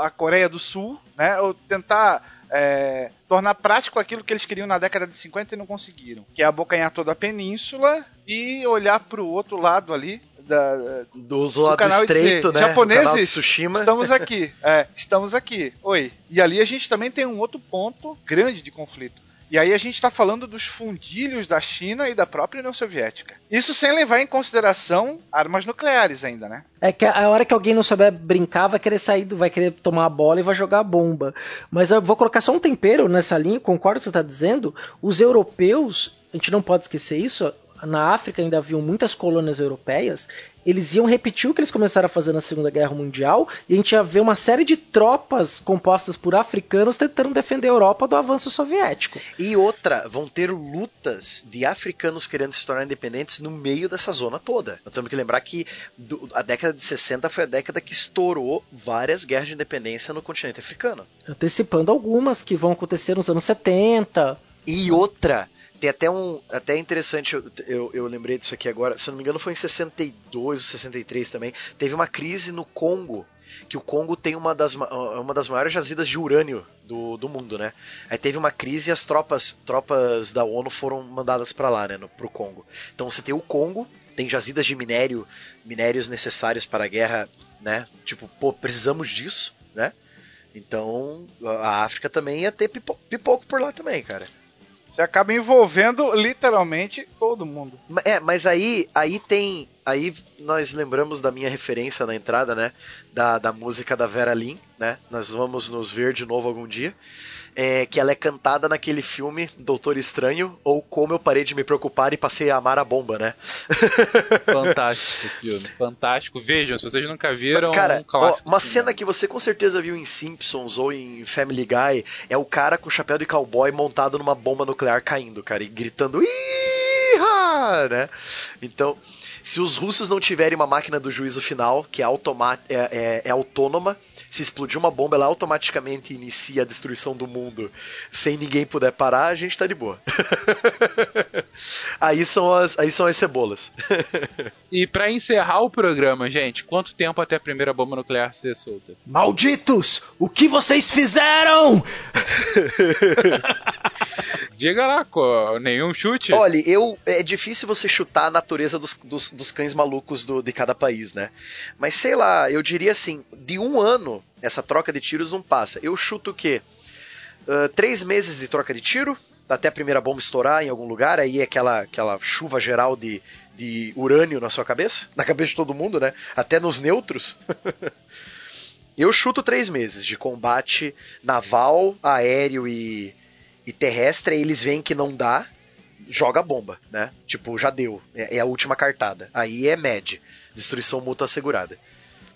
a 0.00 0.10
Coreia 0.10 0.48
do 0.48 0.58
Sul, 0.58 1.00
né? 1.16 1.40
Ou 1.40 1.54
tentar 1.54 2.22
é, 2.50 3.10
tornar 3.28 3.54
prático 3.54 3.98
aquilo 3.98 4.24
que 4.24 4.32
eles 4.32 4.44
queriam 4.44 4.66
na 4.66 4.78
década 4.78 5.06
de 5.06 5.16
50 5.16 5.54
e 5.54 5.58
não 5.58 5.66
conseguiram, 5.66 6.24
que 6.34 6.42
é 6.42 6.44
abocanhar 6.44 6.90
toda 6.90 7.12
a 7.12 7.16
península 7.16 8.04
e 8.26 8.66
olhar 8.66 9.00
para 9.00 9.22
o 9.22 9.28
outro 9.28 9.56
lado 9.56 9.94
ali, 9.94 10.20
da, 10.40 11.04
do, 11.14 11.48
do 11.48 11.62
lado 11.62 11.78
canal 11.78 12.02
estreito, 12.02 12.48
dizer, 12.48 12.60
né? 12.60 12.68
Japoneses, 12.68 13.36
estamos 13.36 14.10
aqui. 14.10 14.52
É, 14.62 14.86
estamos 14.96 15.34
aqui. 15.34 15.72
Oi. 15.82 16.12
E 16.28 16.40
ali 16.40 16.60
a 16.60 16.64
gente 16.64 16.88
também 16.88 17.10
tem 17.10 17.24
um 17.24 17.38
outro 17.38 17.60
ponto 17.60 18.18
grande 18.26 18.60
de 18.60 18.70
conflito. 18.70 19.22
E 19.50 19.58
aí 19.58 19.74
a 19.74 19.78
gente 19.78 19.96
está 19.96 20.10
falando 20.12 20.46
dos 20.46 20.64
fundilhos 20.64 21.46
da 21.46 21.60
China 21.60 22.08
e 22.08 22.14
da 22.14 22.24
própria 22.24 22.60
União 22.60 22.72
Soviética. 22.72 23.34
Isso 23.50 23.74
sem 23.74 23.92
levar 23.92 24.20
em 24.20 24.26
consideração 24.26 25.18
armas 25.32 25.66
nucleares 25.66 26.22
ainda, 26.22 26.48
né? 26.48 26.64
É 26.80 26.92
que 26.92 27.04
a 27.04 27.28
hora 27.28 27.44
que 27.44 27.52
alguém 27.52 27.74
não 27.74 27.82
souber 27.82 28.12
brincar, 28.12 28.68
vai 28.68 28.78
querer 28.78 29.00
sair, 29.00 29.24
vai 29.24 29.50
querer 29.50 29.72
tomar 29.72 30.06
a 30.06 30.10
bola 30.10 30.38
e 30.38 30.44
vai 30.44 30.54
jogar 30.54 30.78
a 30.78 30.84
bomba. 30.84 31.34
Mas 31.68 31.90
eu 31.90 32.00
vou 32.00 32.14
colocar 32.14 32.40
só 32.40 32.52
um 32.52 32.60
tempero 32.60 33.08
nessa 33.08 33.36
linha, 33.36 33.58
concordo 33.58 33.98
com 33.98 33.98
o 33.98 34.00
que 34.00 34.04
você 34.04 34.08
está 34.10 34.22
dizendo. 34.22 34.72
Os 35.02 35.20
europeus, 35.20 36.16
a 36.32 36.36
gente 36.36 36.52
não 36.52 36.62
pode 36.62 36.84
esquecer 36.84 37.18
isso, 37.18 37.52
na 37.86 38.14
África 38.14 38.42
ainda 38.42 38.58
haviam 38.58 38.80
muitas 38.80 39.14
colônias 39.14 39.60
europeias, 39.60 40.28
eles 40.64 40.94
iam 40.94 41.06
repetir 41.06 41.48
o 41.48 41.54
que 41.54 41.60
eles 41.60 41.70
começaram 41.70 42.06
a 42.06 42.08
fazer 42.08 42.32
na 42.32 42.40
Segunda 42.40 42.70
Guerra 42.70 42.94
Mundial 42.94 43.48
e 43.68 43.74
a 43.74 43.76
gente 43.76 43.92
ia 43.92 44.02
ver 44.02 44.20
uma 44.20 44.36
série 44.36 44.64
de 44.64 44.76
tropas 44.76 45.58
compostas 45.58 46.16
por 46.16 46.34
africanos 46.34 46.96
tentando 46.96 47.32
defender 47.32 47.68
a 47.68 47.70
Europa 47.70 48.06
do 48.06 48.16
avanço 48.16 48.50
soviético. 48.50 49.20
E 49.38 49.56
outra, 49.56 50.06
vão 50.08 50.28
ter 50.28 50.50
lutas 50.50 51.44
de 51.48 51.64
africanos 51.64 52.26
querendo 52.26 52.52
se 52.52 52.66
tornar 52.66 52.84
independentes 52.84 53.40
no 53.40 53.50
meio 53.50 53.88
dessa 53.88 54.12
zona 54.12 54.38
toda. 54.38 54.80
Nós 54.84 54.94
temos 54.94 55.08
que 55.08 55.16
lembrar 55.16 55.40
que 55.40 55.66
do, 55.96 56.28
a 56.34 56.42
década 56.42 56.74
de 56.74 56.84
60 56.84 57.28
foi 57.28 57.44
a 57.44 57.46
década 57.46 57.80
que 57.80 57.92
estourou 57.92 58.62
várias 58.72 59.24
guerras 59.24 59.48
de 59.48 59.54
independência 59.54 60.12
no 60.12 60.22
continente 60.22 60.60
africano. 60.60 61.06
Antecipando 61.26 61.90
algumas 61.90 62.42
que 62.42 62.56
vão 62.56 62.72
acontecer 62.72 63.16
nos 63.16 63.28
anos 63.30 63.44
70. 63.44 64.38
E 64.66 64.92
outra, 64.92 65.48
tem 65.80 65.90
até 65.90 66.10
um. 66.10 66.40
Até 66.50 66.76
interessante, 66.76 67.34
eu, 67.66 67.90
eu, 67.94 68.06
lembrei 68.06 68.38
disso 68.38 68.54
aqui 68.54 68.68
agora. 68.68 68.98
Se 68.98 69.08
eu 69.08 69.12
não 69.12 69.16
me 69.16 69.22
engano, 69.22 69.38
foi 69.38 69.54
em 69.54 69.56
62 69.56 70.36
ou 70.36 70.58
63 70.58 71.30
também. 71.30 71.54
Teve 71.78 71.94
uma 71.94 72.06
crise 72.06 72.52
no 72.52 72.64
Congo. 72.64 73.26
Que 73.68 73.76
o 73.76 73.80
Congo 73.80 74.14
tem 74.14 74.36
uma 74.36 74.54
das, 74.54 74.74
uma 74.74 75.34
das 75.34 75.48
maiores 75.48 75.72
jazidas 75.72 76.08
de 76.08 76.16
urânio 76.16 76.64
do, 76.84 77.16
do 77.16 77.28
mundo, 77.28 77.58
né? 77.58 77.72
Aí 78.08 78.16
teve 78.16 78.38
uma 78.38 78.52
crise 78.52 78.90
e 78.90 78.92
as 78.92 79.04
tropas, 79.04 79.56
tropas 79.66 80.32
da 80.32 80.44
ONU 80.44 80.70
foram 80.70 81.02
mandadas 81.02 81.52
para 81.52 81.68
lá, 81.68 81.88
né? 81.88 81.96
No, 81.96 82.08
pro 82.08 82.30
Congo. 82.30 82.64
Então 82.94 83.10
você 83.10 83.22
tem 83.22 83.34
o 83.34 83.40
Congo, 83.40 83.88
tem 84.14 84.28
jazidas 84.28 84.66
de 84.66 84.76
minério, 84.76 85.26
minérios 85.64 86.08
necessários 86.08 86.64
para 86.64 86.84
a 86.84 86.88
guerra, 86.88 87.28
né? 87.60 87.88
Tipo, 88.04 88.28
pô, 88.28 88.52
precisamos 88.52 89.08
disso, 89.08 89.52
né? 89.74 89.92
Então 90.54 91.26
a 91.44 91.82
África 91.84 92.08
também 92.08 92.42
ia 92.42 92.52
ter 92.52 92.68
pipoco 92.68 93.46
por 93.46 93.60
lá 93.60 93.72
também, 93.72 94.02
cara. 94.02 94.28
Você 94.92 95.02
acaba 95.02 95.32
envolvendo 95.32 96.12
literalmente 96.14 97.06
todo 97.18 97.46
mundo. 97.46 97.78
É, 98.04 98.18
mas 98.18 98.46
aí, 98.46 98.88
aí 98.94 99.18
tem. 99.18 99.68
Aí 99.86 100.14
nós 100.38 100.72
lembramos 100.72 101.20
da 101.20 101.30
minha 101.30 101.48
referência 101.48 102.04
na 102.06 102.14
entrada, 102.14 102.54
né? 102.54 102.72
Da, 103.12 103.38
da 103.38 103.52
música 103.52 103.96
da 103.96 104.06
Vera 104.06 104.34
Lynn, 104.34 104.56
né? 104.78 104.98
Nós 105.10 105.30
vamos 105.30 105.70
nos 105.70 105.90
ver 105.90 106.12
de 106.12 106.26
novo 106.26 106.48
algum 106.48 106.66
dia 106.66 106.94
é, 107.56 107.86
que 107.86 107.98
ela 107.98 108.12
é 108.12 108.14
cantada 108.14 108.68
naquele 108.68 109.02
filme 109.02 109.50
Doutor 109.58 109.96
Estranho, 109.96 110.58
ou 110.62 110.80
Como 110.80 111.12
Eu 111.12 111.18
Parei 111.18 111.44
de 111.44 111.54
Me 111.54 111.64
Preocupar 111.64 112.12
e 112.12 112.16
Passei 112.16 112.50
a 112.50 112.56
Amar 112.56 112.78
a 112.78 112.84
Bomba, 112.84 113.18
né? 113.18 113.34
Fantástico 114.46 115.40
filme, 115.40 115.66
fantástico. 115.78 116.40
Vejam, 116.40 116.78
se 116.78 116.84
vocês 116.84 117.06
nunca 117.06 117.34
viram, 117.34 117.72
cara, 117.72 118.04
um 118.12 118.16
ó, 118.16 118.36
uma 118.44 118.60
cena 118.60 118.92
que 118.92 119.04
você 119.04 119.26
com 119.26 119.40
certeza 119.40 119.80
viu 119.80 119.96
em 119.96 120.04
Simpsons 120.04 120.78
ou 120.78 120.92
em 120.92 121.24
Family 121.24 121.64
Guy 121.64 122.04
é 122.28 122.36
o 122.36 122.44
cara 122.44 122.78
com 122.78 122.88
o 122.88 122.90
chapéu 122.90 123.18
de 123.18 123.26
cowboy 123.26 123.70
montado 123.72 124.18
numa 124.18 124.34
bomba 124.34 124.64
nuclear 124.64 125.02
caindo, 125.02 125.42
cara, 125.42 125.62
e 125.62 125.68
gritando 125.68 126.22
Né? 127.90 128.08
Então, 128.62 128.96
se 129.42 129.60
os 129.60 129.76
russos 129.76 130.08
não 130.08 130.20
tiverem 130.20 130.56
uma 130.56 130.66
máquina 130.66 131.00
do 131.00 131.10
juízo 131.10 131.40
final, 131.40 131.84
que 131.84 132.02
é, 132.02 132.06
é, 132.06 132.74
é, 132.74 133.22
é 133.24 133.30
autônoma, 133.30 133.96
se 134.30 134.42
explodir 134.42 134.78
uma 134.78 134.90
bomba, 134.90 135.16
ela 135.16 135.26
automaticamente 135.26 136.14
inicia 136.14 136.62
a 136.62 136.64
destruição 136.64 137.16
do 137.16 137.26
mundo 137.26 137.70
sem 138.12 138.36
ninguém 138.36 138.64
puder 138.64 138.92
parar, 138.92 139.26
a 139.26 139.34
gente 139.34 139.58
tá 139.58 139.66
de 139.66 139.74
boa. 139.74 140.00
aí, 142.00 142.24
são 142.24 142.54
as, 142.54 142.78
aí 142.78 142.92
são 142.92 143.06
as 143.06 143.16
cebolas. 143.16 143.72
e 144.70 144.86
para 144.86 145.10
encerrar 145.10 145.60
o 145.62 145.70
programa, 145.70 146.30
gente, 146.30 146.62
quanto 146.62 146.94
tempo 146.94 147.20
até 147.20 147.36
a 147.36 147.40
primeira 147.40 147.72
bomba 147.72 147.96
nuclear 147.96 148.32
ser 148.34 148.54
solta? 148.54 148.92
Malditos! 149.04 150.02
O 150.18 150.28
que 150.28 150.46
vocês 150.46 150.90
fizeram? 150.90 151.82
Diga 154.60 154.86
lá, 154.86 155.06
nenhum 155.58 155.94
chute? 155.94 156.34
Olha, 156.34 156.62
eu 156.68 156.98
é 157.06 157.22
difícil 157.22 157.66
você 157.66 157.88
chutar 157.88 158.26
a 158.26 158.30
natureza 158.30 158.78
dos, 158.78 158.92
dos, 159.02 159.30
dos 159.30 159.50
cães 159.50 159.72
malucos 159.72 160.22
do, 160.22 160.42
de 160.42 160.52
cada 160.52 160.74
país, 160.74 161.14
né? 161.14 161.30
Mas 161.78 161.94
sei 161.94 162.14
lá, 162.14 162.50
eu 162.50 162.62
diria 162.62 162.92
assim, 162.92 163.24
de 163.32 163.58
um 163.58 163.80
ano 163.80 164.22
essa 164.42 164.62
troca 164.62 164.92
de 164.92 165.00
tiros 165.00 165.32
não 165.32 165.40
passa. 165.40 165.80
Eu 165.82 165.96
chuto 165.96 166.32
o 166.32 166.34
quê? 166.34 166.60
Uh, 167.48 167.70
três 167.70 168.04
meses 168.04 168.38
de 168.38 168.48
troca 168.48 168.74
de 168.74 168.82
tiro, 168.82 169.16
até 169.48 169.68
a 169.68 169.72
primeira 169.72 169.98
bomba 169.98 170.20
estourar 170.20 170.62
em 170.62 170.68
algum 170.68 170.86
lugar, 170.86 171.18
aí 171.18 171.40
é 171.40 171.44
aquela, 171.44 171.80
aquela 171.80 172.18
chuva 172.20 172.60
geral 172.60 172.94
de, 172.94 173.22
de 173.56 173.94
urânio 173.96 174.40
na 174.40 174.50
sua 174.50 174.66
cabeça, 174.66 175.08
na 175.16 175.24
cabeça 175.24 175.52
de 175.52 175.56
todo 175.56 175.72
mundo, 175.72 175.98
né? 175.98 176.12
Até 176.36 176.60
nos 176.60 176.78
neutros. 176.78 177.38
Eu 178.94 179.10
chuto 179.10 179.42
três 179.42 179.70
meses 179.70 180.04
de 180.04 180.18
combate 180.18 180.94
naval, 181.24 181.96
aéreo 182.02 182.68
e, 182.68 183.14
e 183.66 183.72
terrestre. 183.72 184.40
Eles 184.40 184.62
veem 184.62 184.82
que 184.82 184.94
não 184.94 185.14
dá, 185.14 185.46
joga 186.08 186.40
a 186.40 186.42
bomba, 186.42 186.78
né? 186.90 187.10
Tipo, 187.26 187.56
já 187.58 187.70
deu. 187.70 188.00
É, 188.14 188.36
é 188.36 188.40
a 188.40 188.44
última 188.44 188.76
cartada. 188.76 189.30
Aí 189.32 189.68
é 189.68 189.76
MED. 189.76 190.20
Destruição 190.54 191.00
mútua 191.00 191.26
assegurada. 191.26 191.78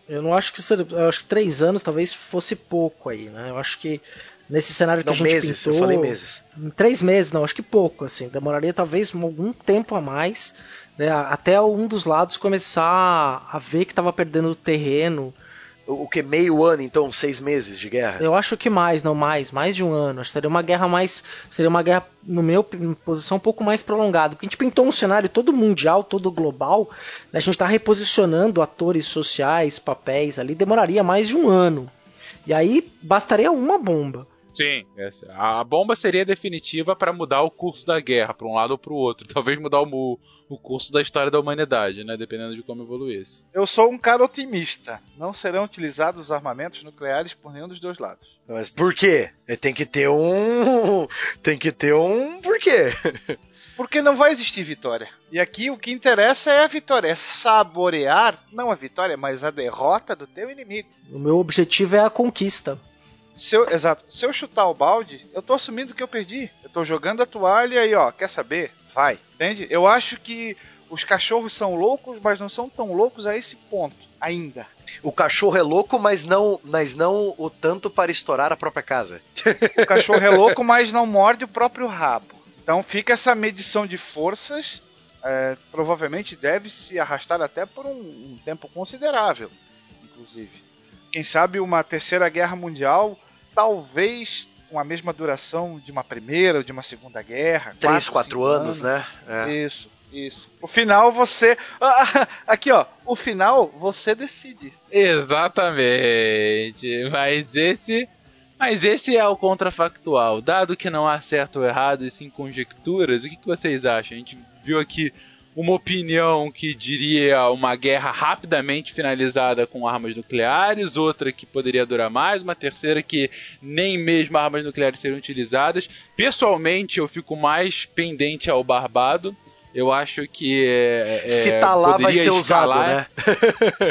Eu 0.08 0.22
não 0.22 0.34
acho 0.34 0.52
que 0.52 0.60
eu 0.92 1.08
acho 1.08 1.20
que 1.20 1.24
três 1.24 1.62
anos 1.62 1.82
talvez 1.82 2.12
fosse 2.12 2.54
pouco 2.54 3.08
aí, 3.08 3.30
né? 3.30 3.50
Eu 3.50 3.58
acho 3.58 3.78
que 3.78 4.00
nesse 4.48 4.74
cenário 4.74 5.02
que 5.02 5.06
não, 5.06 5.14
a 5.14 5.16
gente 5.16 5.32
meses, 5.32 5.58
pintou, 5.58 5.72
eu 5.72 5.78
falei 5.78 5.98
meses. 5.98 6.44
Em 6.56 6.70
três 6.70 7.00
meses, 7.00 7.32
não, 7.32 7.42
acho 7.42 7.54
que 7.54 7.62
pouco, 7.62 8.04
assim. 8.04 8.28
Demoraria 8.28 8.72
talvez 8.72 9.14
algum 9.14 9.52
tempo 9.52 9.94
a 9.94 10.00
mais, 10.00 10.54
né? 10.98 11.08
Até 11.10 11.60
um 11.60 11.86
dos 11.86 12.04
lados 12.04 12.36
começar 12.36 13.48
a 13.50 13.58
ver 13.58 13.86
que 13.86 13.92
estava 13.92 14.12
perdendo 14.12 14.54
terreno 14.54 15.32
o 15.86 16.08
que 16.08 16.22
meio 16.22 16.64
ano, 16.64 16.82
então, 16.82 17.12
seis 17.12 17.40
meses 17.40 17.78
de 17.78 17.90
guerra? 17.90 18.18
Eu 18.20 18.34
acho 18.34 18.56
que 18.56 18.70
mais, 18.70 19.02
não 19.02 19.14
mais, 19.14 19.52
mais 19.52 19.76
de 19.76 19.84
um 19.84 19.92
ano. 19.92 20.20
Acho 20.20 20.30
que 20.30 20.32
seria 20.32 20.48
uma 20.48 20.62
guerra 20.62 20.88
mais, 20.88 21.22
seria 21.50 21.68
uma 21.68 21.82
guerra 21.82 22.06
no 22.22 22.42
meu 22.42 22.64
posição 22.64 23.36
um 23.36 23.40
pouco 23.40 23.62
mais 23.62 23.82
prolongada, 23.82 24.34
porque 24.34 24.46
a 24.46 24.48
gente 24.48 24.56
pintou 24.56 24.86
um 24.86 24.92
cenário 24.92 25.28
todo 25.28 25.52
mundial, 25.52 26.02
todo 26.02 26.30
global. 26.30 26.88
Né? 27.32 27.38
A 27.38 27.40
gente 27.40 27.54
está 27.54 27.66
reposicionando 27.66 28.62
atores 28.62 29.06
sociais, 29.06 29.78
papéis 29.78 30.38
ali, 30.38 30.54
demoraria 30.54 31.02
mais 31.02 31.28
de 31.28 31.36
um 31.36 31.48
ano. 31.48 31.90
E 32.46 32.52
aí 32.52 32.92
bastaria 33.02 33.50
uma 33.50 33.78
bomba. 33.78 34.26
Sim, 34.54 34.86
a 35.30 35.64
bomba 35.64 35.96
seria 35.96 36.24
definitiva 36.24 36.94
para 36.94 37.12
mudar 37.12 37.42
o 37.42 37.50
curso 37.50 37.84
da 37.86 37.98
guerra 37.98 38.32
para 38.32 38.46
um 38.46 38.54
lado 38.54 38.70
ou 38.72 38.78
para 38.78 38.92
o 38.92 38.96
outro. 38.96 39.26
Talvez 39.32 39.58
mudar 39.58 39.82
o, 39.82 40.18
o 40.48 40.58
curso 40.58 40.92
da 40.92 41.02
história 41.02 41.30
da 41.30 41.40
humanidade, 41.40 42.04
né? 42.04 42.16
Dependendo 42.16 42.54
de 42.54 42.62
como 42.62 42.84
evoluísse. 42.84 43.44
Eu 43.52 43.66
sou 43.66 43.90
um 43.90 43.98
cara 43.98 44.24
otimista. 44.24 45.00
Não 45.18 45.34
serão 45.34 45.64
utilizados 45.64 46.30
armamentos 46.30 46.82
nucleares 46.82 47.34
por 47.34 47.52
nenhum 47.52 47.68
dos 47.68 47.80
dois 47.80 47.98
lados. 47.98 48.38
Mas 48.46 48.70
por 48.70 48.94
quê? 48.94 49.30
Tem 49.60 49.74
que 49.74 49.84
ter 49.84 50.08
um. 50.08 51.08
Tem 51.42 51.58
que 51.58 51.72
ter 51.72 51.94
um. 51.94 52.40
Por 52.40 52.58
quê? 52.58 52.92
Porque 53.76 54.00
não 54.00 54.16
vai 54.16 54.30
existir 54.30 54.62
vitória. 54.62 55.08
E 55.32 55.40
aqui 55.40 55.68
o 55.68 55.76
que 55.76 55.90
interessa 55.90 56.52
é 56.52 56.62
a 56.62 56.68
vitória, 56.68 57.08
é 57.08 57.14
saborear, 57.14 58.38
não 58.52 58.70
a 58.70 58.74
vitória, 58.76 59.16
mas 59.16 59.42
a 59.42 59.50
derrota 59.50 60.14
do 60.14 60.28
teu 60.28 60.48
inimigo. 60.48 60.88
O 61.10 61.18
meu 61.18 61.38
objetivo 61.38 61.96
é 61.96 62.04
a 62.04 62.10
conquista. 62.10 62.78
Se 63.36 63.56
eu, 63.56 63.68
exato. 63.70 64.04
Se 64.08 64.24
eu 64.24 64.32
chutar 64.32 64.68
o 64.68 64.74
balde, 64.74 65.26
eu 65.32 65.42
tô 65.42 65.54
assumindo 65.54 65.94
que 65.94 66.02
eu 66.02 66.08
perdi. 66.08 66.50
Eu 66.62 66.70
tô 66.70 66.84
jogando 66.84 67.22
a 67.22 67.26
toalha 67.26 67.84
e, 67.84 67.94
ó, 67.94 68.10
quer 68.12 68.30
saber? 68.30 68.72
Vai. 68.94 69.18
Entende? 69.34 69.66
Eu 69.70 69.86
acho 69.86 70.20
que 70.20 70.56
os 70.88 71.02
cachorros 71.02 71.52
são 71.52 71.74
loucos, 71.74 72.20
mas 72.22 72.38
não 72.38 72.48
são 72.48 72.68
tão 72.68 72.92
loucos 72.92 73.26
a 73.26 73.36
esse 73.36 73.56
ponto 73.56 73.96
ainda. 74.20 74.66
O 75.02 75.12
cachorro 75.12 75.56
é 75.56 75.62
louco, 75.62 75.98
mas 75.98 76.24
não, 76.24 76.60
mas 76.62 76.94
não 76.94 77.34
o 77.36 77.50
tanto 77.50 77.90
para 77.90 78.10
estourar 78.10 78.52
a 78.52 78.56
própria 78.56 78.82
casa. 78.82 79.20
o 79.76 79.86
cachorro 79.86 80.24
é 80.24 80.30
louco, 80.30 80.62
mas 80.62 80.92
não 80.92 81.06
morde 81.06 81.44
o 81.44 81.48
próprio 81.48 81.86
rabo. 81.86 82.34
Então 82.62 82.82
fica 82.82 83.12
essa 83.12 83.34
medição 83.34 83.86
de 83.86 83.98
forças. 83.98 84.82
É, 85.22 85.56
provavelmente 85.72 86.36
deve 86.36 86.68
se 86.68 86.98
arrastar 86.98 87.40
até 87.40 87.64
por 87.64 87.86
um, 87.86 87.90
um 87.90 88.40
tempo 88.44 88.68
considerável, 88.68 89.50
inclusive. 90.02 90.62
Quem 91.10 91.22
sabe 91.22 91.60
uma 91.60 91.82
terceira 91.82 92.28
guerra 92.28 92.54
mundial 92.54 93.18
talvez 93.54 94.48
com 94.70 94.78
a 94.78 94.84
mesma 94.84 95.12
duração 95.12 95.78
de 95.78 95.92
uma 95.92 96.02
primeira 96.02 96.58
ou 96.58 96.64
de 96.64 96.72
uma 96.72 96.82
segunda 96.82 97.22
guerra. 97.22 97.76
Três, 97.78 98.08
quatro, 98.08 98.40
quatro 98.40 98.44
anos, 98.44 98.82
anos, 98.82 98.82
né? 98.82 99.06
É. 99.28 99.64
Isso, 99.64 99.88
isso. 100.12 100.50
O 100.60 100.66
final 100.66 101.12
você. 101.12 101.56
Ah, 101.80 102.26
aqui, 102.46 102.72
ó. 102.72 102.86
O 103.06 103.14
final 103.14 103.68
você 103.78 104.14
decide. 104.14 104.72
Exatamente. 104.90 107.08
Mas 107.10 107.54
esse. 107.54 108.08
Mas 108.58 108.84
esse 108.84 109.16
é 109.16 109.26
o 109.26 109.36
contrafactual. 109.36 110.40
Dado 110.40 110.76
que 110.76 110.90
não 110.90 111.06
há 111.06 111.20
certo 111.20 111.60
ou 111.60 111.64
errado, 111.64 112.04
e 112.04 112.10
sim 112.10 112.30
conjecturas, 112.30 113.24
o 113.24 113.28
que, 113.28 113.36
que 113.36 113.46
vocês 113.46 113.84
acham? 113.84 114.16
A 114.16 114.18
gente 114.18 114.38
viu 114.64 114.78
aqui 114.78 115.12
uma 115.56 115.74
opinião 115.74 116.50
que 116.50 116.74
diria 116.74 117.48
uma 117.50 117.76
guerra 117.76 118.10
rapidamente 118.10 118.92
finalizada 118.92 119.66
com 119.66 119.86
armas 119.86 120.16
nucleares, 120.16 120.96
outra 120.96 121.30
que 121.30 121.46
poderia 121.46 121.86
durar 121.86 122.10
mais, 122.10 122.42
uma 122.42 122.54
terceira 122.54 123.02
que 123.02 123.30
nem 123.62 123.96
mesmo 123.96 124.36
armas 124.36 124.64
nucleares 124.64 124.98
seriam 124.98 125.18
utilizadas. 125.18 125.88
Pessoalmente, 126.16 126.98
eu 126.98 127.06
fico 127.06 127.36
mais 127.36 127.84
pendente 127.84 128.50
ao 128.50 128.64
Barbado. 128.64 129.36
Eu 129.74 129.90
acho 129.90 130.26
que. 130.28 130.64
É, 130.66 131.24
Se 131.28 131.60
tá 131.60 131.74
lá, 131.74 131.96
vai 131.96 132.14
ser 132.14 132.32
escalar. 132.32 132.38
usado, 132.38 132.96
né? 132.96 133.06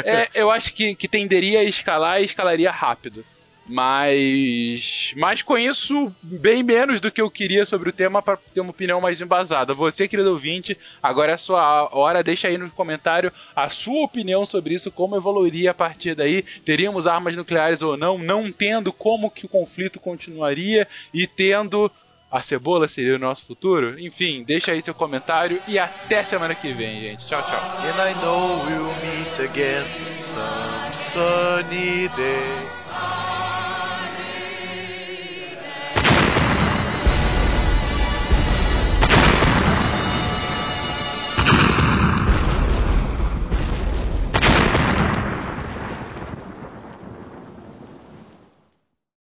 é, 0.04 0.28
eu 0.34 0.50
acho 0.50 0.72
que, 0.72 0.94
que 0.94 1.06
tenderia 1.06 1.60
a 1.60 1.64
escalar 1.64 2.20
e 2.20 2.24
escalaria 2.24 2.70
rápido. 2.70 3.24
Mas, 3.66 5.14
mas 5.16 5.42
isso, 5.60 6.14
bem 6.22 6.62
menos 6.62 7.00
do 7.00 7.10
que 7.10 7.20
eu 7.20 7.30
queria 7.30 7.64
sobre 7.64 7.88
o 7.88 7.92
tema 7.92 8.20
para 8.20 8.36
ter 8.36 8.60
uma 8.60 8.70
opinião 8.70 9.00
mais 9.00 9.20
embasada. 9.20 9.72
Você, 9.72 10.06
querido 10.06 10.30
ouvinte, 10.30 10.76
agora 11.02 11.32
é 11.32 11.34
a 11.34 11.38
sua 11.38 11.88
hora. 11.92 12.22
Deixa 12.22 12.48
aí 12.48 12.58
no 12.58 12.70
comentário 12.70 13.32
a 13.56 13.70
sua 13.70 14.04
opinião 14.04 14.44
sobre 14.44 14.74
isso, 14.74 14.90
como 14.90 15.16
evoluiria 15.16 15.70
a 15.70 15.74
partir 15.74 16.14
daí. 16.14 16.42
Teríamos 16.64 17.06
armas 17.06 17.34
nucleares 17.36 17.80
ou 17.80 17.96
não? 17.96 18.18
Não 18.18 18.52
tendo, 18.52 18.92
como 18.92 19.30
que 19.30 19.46
o 19.46 19.48
conflito 19.48 19.98
continuaria? 19.98 20.86
E 21.12 21.26
tendo, 21.26 21.90
a 22.30 22.42
cebola 22.42 22.86
seria 22.86 23.16
o 23.16 23.18
nosso 23.18 23.46
futuro? 23.46 23.98
Enfim, 23.98 24.42
deixa 24.42 24.72
aí 24.72 24.82
seu 24.82 24.92
comentário 24.94 25.58
e 25.66 25.78
até 25.78 26.22
semana 26.22 26.54
que 26.54 26.72
vem, 26.72 27.00
gente. 27.00 27.26
Tchau, 27.26 27.40
tchau. 27.42 27.60
And 27.78 28.10
I 28.10 28.14
know 28.20 28.62
we'll 28.66 28.94
meet 29.02 29.40
again 29.40 29.84
some 30.18 30.92
sunny 30.92 32.08
day. 32.14 33.43